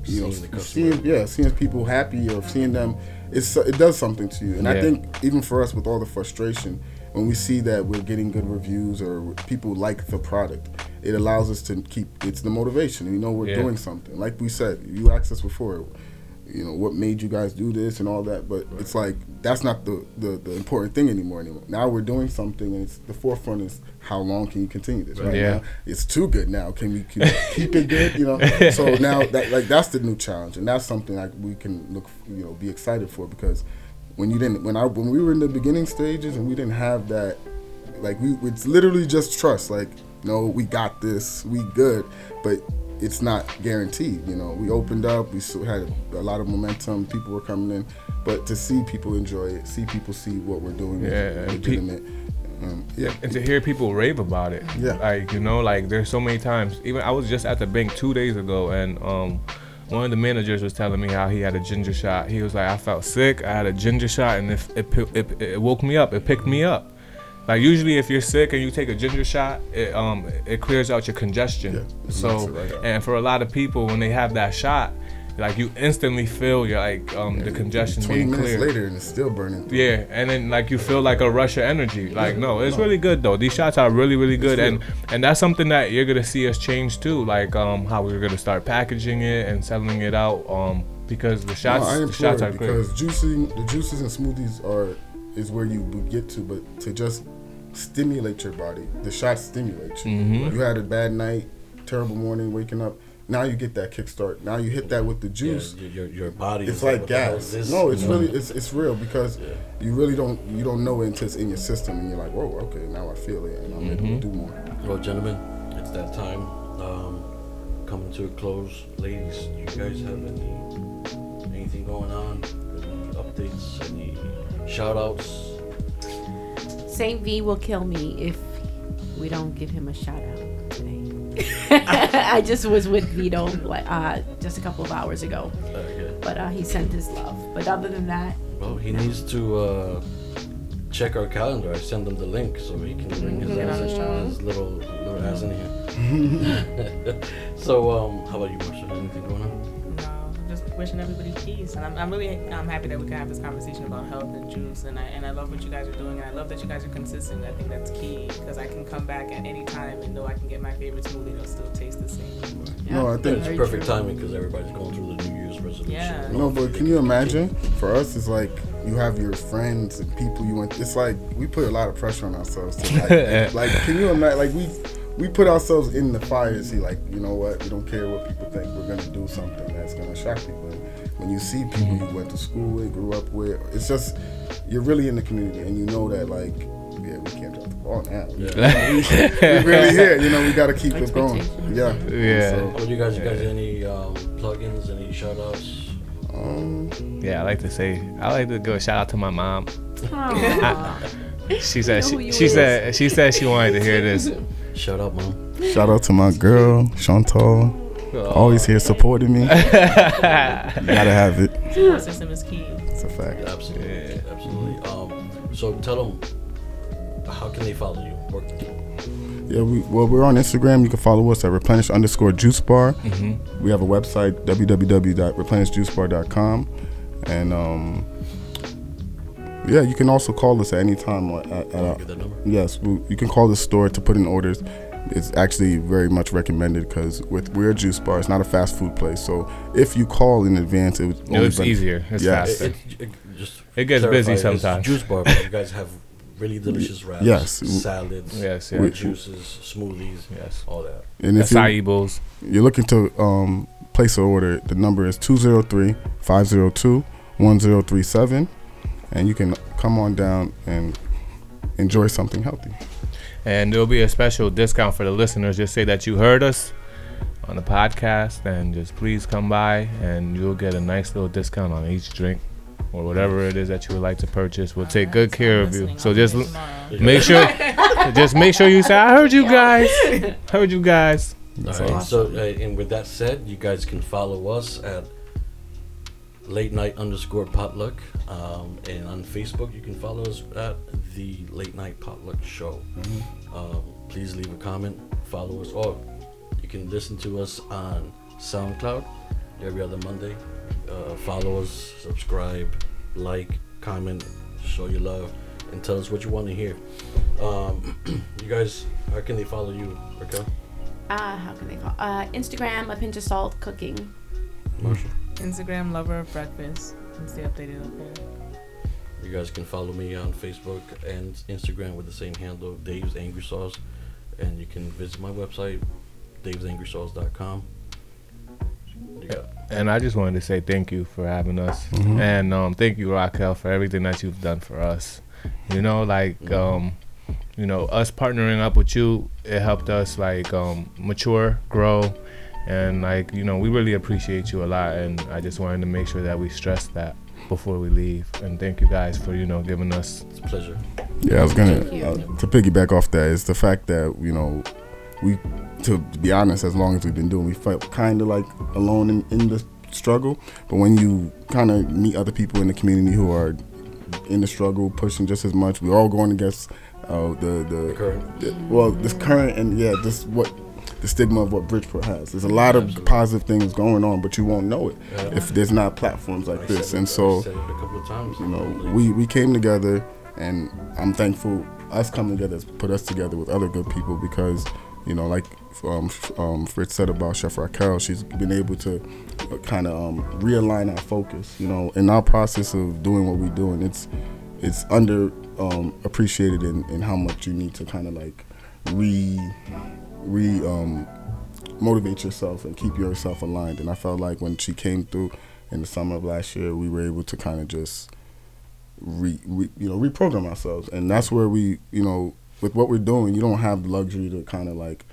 [0.05, 2.95] you know Seeing seeing yeah seeing people happy or seeing them
[3.31, 4.55] it's it does something to you.
[4.55, 6.81] And I think even for us with all the frustration
[7.11, 10.69] when we see that we're getting good reviews or people like the product
[11.01, 13.11] it allows us to keep it's the motivation.
[13.11, 13.55] We know we're Yeah.
[13.61, 14.17] doing something.
[14.17, 15.85] Like we said you asked us before
[16.47, 19.63] you know what made you guys do this and all that but it's like that's
[19.63, 21.63] not the, the the important thing anymore anymore.
[21.67, 25.19] Now we're doing something and it's the forefront is how long can you continue this
[25.19, 25.35] right?
[25.35, 25.51] Yeah.
[25.57, 26.71] now it's too good now.
[26.71, 27.23] Can we keep,
[27.53, 28.39] keep it good you know?
[28.71, 32.07] So now that like that's the new challenge and that's something like we can look
[32.27, 33.63] you know be excited for because
[34.15, 36.73] when you didn't when i when we were in the beginning stages and we didn't
[36.73, 37.37] have that
[37.99, 39.89] like we it's literally just trust like
[40.23, 42.05] no we got this we good.
[42.43, 42.61] But
[43.01, 44.51] it's not guaranteed you know.
[44.53, 47.85] We opened up we had a lot of momentum people were coming in
[48.23, 52.03] but to see people enjoy it see people see what we're doing is Yeah, legitimate
[52.63, 53.13] um, yeah.
[53.21, 54.63] And to hear people rave about it.
[54.79, 54.93] Yeah.
[54.93, 57.93] like you know like there's so many times even i was just at the bank
[57.95, 59.41] two days ago and um
[59.89, 62.27] one of the managers was telling me how he had a ginger shot.
[62.31, 65.41] He was like i felt sick i had a ginger shot and it, it, it,
[65.41, 66.91] it woke me up it picked me up
[67.47, 70.89] like usually if you're sick and you take a ginger shot it um it clears
[70.91, 74.33] out your congestion Yeah, so right and for a lot of people when they have
[74.33, 74.91] that shot
[75.37, 78.67] like you instantly feel your like um the congestion being minutes clear.
[78.67, 79.67] later and it's still burning.
[79.67, 79.77] through.
[79.77, 82.09] Yeah, and then like you feel like a rush of energy.
[82.09, 83.35] Like no, it's really good though.
[83.35, 86.57] These shots are really really good, and and that's something that you're gonna see us
[86.57, 87.25] change too.
[87.25, 90.49] Like um how we're gonna start packaging it and selling it out.
[90.49, 92.67] Um because the No, shots I the shots are great.
[92.71, 94.95] because juicing the juices and smoothies are
[95.35, 97.25] is where you would get to, but to just
[97.75, 100.17] stimulate your body, the shot stimulates you.
[100.17, 100.53] Mhm.
[100.53, 101.47] You had a bad night,
[101.85, 102.97] terrible morning, waking up.
[103.27, 104.41] Now you get that kickstart.
[104.43, 105.73] Now you hit that with the juice.
[105.75, 106.65] your, your, your body.
[106.65, 107.53] It's is like what the hell gas.
[107.55, 107.71] is?
[107.71, 109.47] No, it's You really it's, it's real because Yeah.
[109.81, 112.31] you really don't you don't know it until it's in your system and you're like,
[112.31, 114.19] whoa, okay, now I feel it and I'm able Mm-hmm.
[114.19, 114.63] to do more.
[114.85, 115.37] Well, gentlemen,
[115.71, 116.41] it's that time.
[116.79, 117.23] Um,
[117.87, 119.37] coming to a close, ladies.
[119.47, 122.43] Do you guys have any anything going on?
[122.77, 123.89] Any updates?
[123.89, 124.15] Any
[124.67, 125.54] shout outs?
[126.95, 128.37] Saint V will kill me if
[129.17, 131.03] we don't give him a shout out today.
[132.13, 136.11] I just was with Vito like uh, just a couple of hours ago, yeah.
[136.21, 137.37] but uh, he sent his love.
[137.53, 140.03] But other than that, Well, he needs to uh,
[140.89, 141.73] check our calendar.
[141.73, 144.69] I send him the link so he can bring his, Get on ass, his little
[144.69, 147.21] little ass in here.
[147.57, 148.89] so, um, how about you, Marsha?
[148.91, 149.74] Anything going on?
[150.77, 153.29] No, just wishing everybody peace, and I'm, I'm really I'm happy that we can have
[153.29, 155.93] this conversation about health and juice, and I and I love what you guys are
[155.93, 157.43] doing, and I love that you guys are consistent.
[157.45, 160.33] I think that's key because I can come back at any time and know I
[160.33, 162.63] can get my favorite smoothie and it'll still taste the same.
[162.89, 163.93] No, I think It's perfect true.
[163.95, 165.91] timing because everybody's going through the New Year's resolution.
[165.91, 166.29] Yeah.
[166.31, 167.49] No, but can you imagine?
[167.79, 168.51] For us, it's like
[168.85, 170.79] you have your friends and people you want.
[170.79, 172.77] It's like we put a lot of pressure on ourselves.
[172.77, 174.37] To like, like, can you imagine?
[174.37, 174.67] Like we
[175.17, 177.63] we put ourselves in the fire to see, like, you know what?
[177.63, 178.65] We don't care what people think.
[178.75, 180.64] We're gonna do something that's gonna shock people.
[181.17, 184.17] And when you see people you went to school with, grew up with, it's just
[184.67, 186.53] you're really in the community, and you know that, like,
[187.05, 188.27] yeah, we can't drop the ball now.
[188.37, 188.91] Yeah.
[189.61, 190.19] we really here.
[190.21, 191.37] You know, we got to keep this going.
[191.73, 191.93] Yeah.
[192.07, 192.49] Yeah.
[192.51, 193.17] So, What do you guys?
[193.17, 194.89] You guys any um, plugins?
[194.89, 195.89] Any shout outs?
[196.33, 196.89] um,
[197.21, 199.67] Yeah, I like to say I like to go shout out to my mom.
[200.11, 201.01] Aw.
[201.61, 204.31] She said she, she said she said she wanted to hear this.
[204.73, 205.61] Shout out, mom.
[205.73, 207.84] shout out to my girl Chantal.
[208.23, 209.45] Always here supporting me.
[209.47, 211.51] Gotta have it.
[211.73, 212.61] Support system is key.
[212.87, 213.41] It's a fact.
[213.41, 214.77] Absolutely, absolutely.
[214.89, 216.19] Um, so tell them
[217.31, 218.13] how can they follow you?
[218.33, 218.41] Or,
[219.47, 220.83] Yeah, we well we're on Instagram.
[220.83, 222.93] You can follow us at replenish underscore juice bar.
[222.93, 223.63] Mm-hmm.
[223.63, 226.69] We have a website www.replenishjuicebar.com,
[227.27, 228.05] and um,
[229.67, 231.29] yeah, you can also call us at any time.
[231.31, 232.35] At, at, at our, get that number.
[232.45, 234.61] yes, we, you can call the store to put in orders.
[235.11, 238.77] It's actually very much recommended because with we're a juice bar, it's not a fast
[238.77, 239.19] food place.
[239.23, 242.05] So if you call in advance, it would It only was benefit- easier.
[242.09, 242.45] It's Yeah.
[242.45, 242.65] faster.
[242.65, 244.85] It, it, it just It gets clarify, busy it's sometimes.
[244.85, 245.89] Juice bar, but you guys have
[246.39, 247.23] really delicious wraps.
[247.23, 247.51] Yes.
[247.51, 248.41] Salads.
[248.41, 248.97] Yes, fruit yes.
[248.97, 250.63] juices, smoothies, Yes.
[250.67, 251.05] all that.
[251.21, 252.19] And if you, Acai bowls.
[252.41, 257.03] you're looking to um, place an order, the number is 203 502
[257.37, 258.47] 1037.
[259.11, 260.97] And you can come on down and
[261.77, 262.71] enjoy something healthy.
[263.45, 265.57] And there'll be a special discount for the listeners.
[265.57, 266.73] Just say that you heard us
[267.47, 271.71] on the podcast and just please come by and you'll get a nice little discount
[271.71, 272.41] on each drink
[272.91, 274.75] or whatever it is that you would like to purchase.
[274.75, 275.93] We'll take good care of you.
[275.97, 277.45] So just l- make sure
[278.15, 279.89] just make sure you say I heard you guys.
[280.51, 281.35] Heard you guys.
[281.65, 282.01] All right.
[282.03, 285.05] So, uh, and with that said, you guys can follow us at
[286.47, 290.77] late night underscore potluck, um, and on Facebook you can follow us at
[291.15, 292.81] the late night potluck show.
[293.53, 295.99] Um, please leave a comment, follow us, or
[296.61, 299.05] you can listen to us on SoundCloud
[299.61, 300.35] every other Monday.
[300.89, 302.67] Uh, follow us, subscribe,
[303.15, 304.25] like, comment,
[304.63, 305.33] show your love,
[305.71, 306.75] and tell us what you want to hear.
[307.41, 307.95] Um,
[308.41, 310.45] you guys, how can they follow you, Raquel?
[311.09, 311.95] uh, how can they call?
[311.99, 314.13] Uh, Instagram, a pinch of salt cooking.
[314.81, 315.07] Marsha?
[315.35, 318.25] Instagram lover of breakfast and stay updated up there.
[319.23, 323.41] You guys can follow me on Facebook and Instagram with the same handle, Dave's Angry
[323.41, 323.75] Sauce.
[324.37, 325.81] And you can visit my website,
[326.43, 327.63] davesangry.sauce.com.
[329.21, 332.73] You got And I just wanted to say thank you for having us, and um,
[332.73, 335.21] thank you Raquel for everything that you've done for us.
[335.73, 336.93] You know, like um,
[337.57, 342.13] you know, us partnering up with you, it helped us like um, mature, grow,
[342.67, 344.93] and like you know, we really appreciate you a lot.
[344.95, 347.15] And I just wanted to make sure that we stress that
[347.49, 348.27] before we leave.
[348.41, 350.25] And thank you guys for you know giving us.
[350.29, 350.77] it's a pleasure.
[351.21, 354.63] Yeah, I was gonna uh, to piggyback off that is the fact that you know
[355.23, 355.37] we,
[355.83, 359.09] to be honest, as long as we've been doing, we felt kind of like alone
[359.09, 360.37] in, in the struggle.
[360.69, 363.55] But when you kind of meet other people in the community who are
[364.29, 366.69] in the struggle, pushing just as much, we're all going against
[367.07, 368.39] uh, the the Current.
[368.41, 370.51] the- well, this current and yeah, this what
[371.01, 372.31] the stigma of what Bridgeport has.
[372.31, 373.09] There's a lot of Absolutely.
[373.09, 375.25] positive things going on, but you won't know it Yeah.
[375.35, 376.93] if there's not platforms like I this.
[376.93, 378.39] And so said it a couple of times.
[378.39, 380.03] you know, we, we came together,
[380.37, 384.65] and I'm thankful us coming together has put us together with other good people because,
[385.05, 385.45] you know, like
[385.83, 388.99] um, um, Fritz said about Chef Raquel, she's been able to
[389.63, 391.55] kind of um, realign our focus.
[391.59, 394.07] You know, in our process of doing what we're doing, it's
[394.61, 398.45] it's under um, appreciated in, in how much you need to kind of like
[398.91, 399.39] re
[400.25, 401.07] re um,
[401.79, 403.79] motivate yourself and keep yourself aligned.
[403.79, 405.31] And I felt like when she came through
[405.71, 408.11] in the summer of last year, we were able to kind of just
[408.99, 412.97] re, re you know reprogram ourselves, and that's where we you know with what we're
[412.97, 415.05] doing, you don't have the luxury to kind of like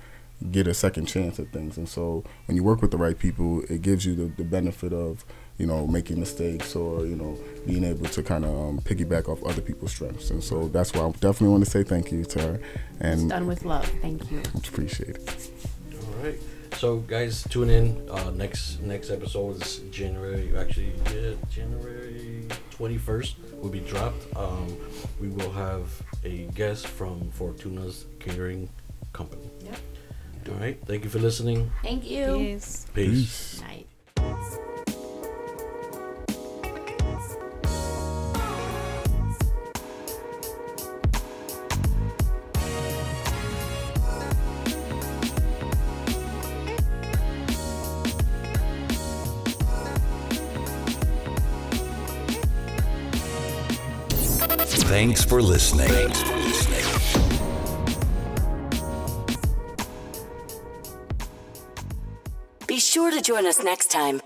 [0.51, 1.77] get a second chance at things.
[1.77, 4.93] And so when you work with the right people, it gives you the, the benefit
[4.93, 5.25] of
[5.57, 9.43] you know making mistakes or you know being able to kind of um, piggyback off
[9.43, 10.29] other people's strengths.
[10.31, 13.29] And so that's why I definitely want to say thank you to her It's and
[13.29, 13.85] done with love.
[14.01, 14.41] Thank you.
[14.53, 15.21] much appreciated.
[15.93, 16.39] All right.
[16.77, 18.09] So guys, tune in.
[18.09, 20.51] Uh, next next episode is January.
[20.57, 24.25] Actually, yeah, January twenty first will be dropped.
[24.35, 24.75] Um,
[25.21, 25.87] we will have
[26.25, 28.67] a guest from Fortuna's Catering
[29.13, 29.49] Company.
[29.63, 29.79] Yep.
[30.49, 30.77] All right.
[30.85, 31.71] Thank you for listening.
[31.83, 32.35] Thank you.
[32.37, 32.87] Peace.
[32.93, 33.61] Peace.
[33.61, 33.87] Night.
[54.93, 55.89] Thanks for listening.
[62.67, 64.21] Be sure to join us next time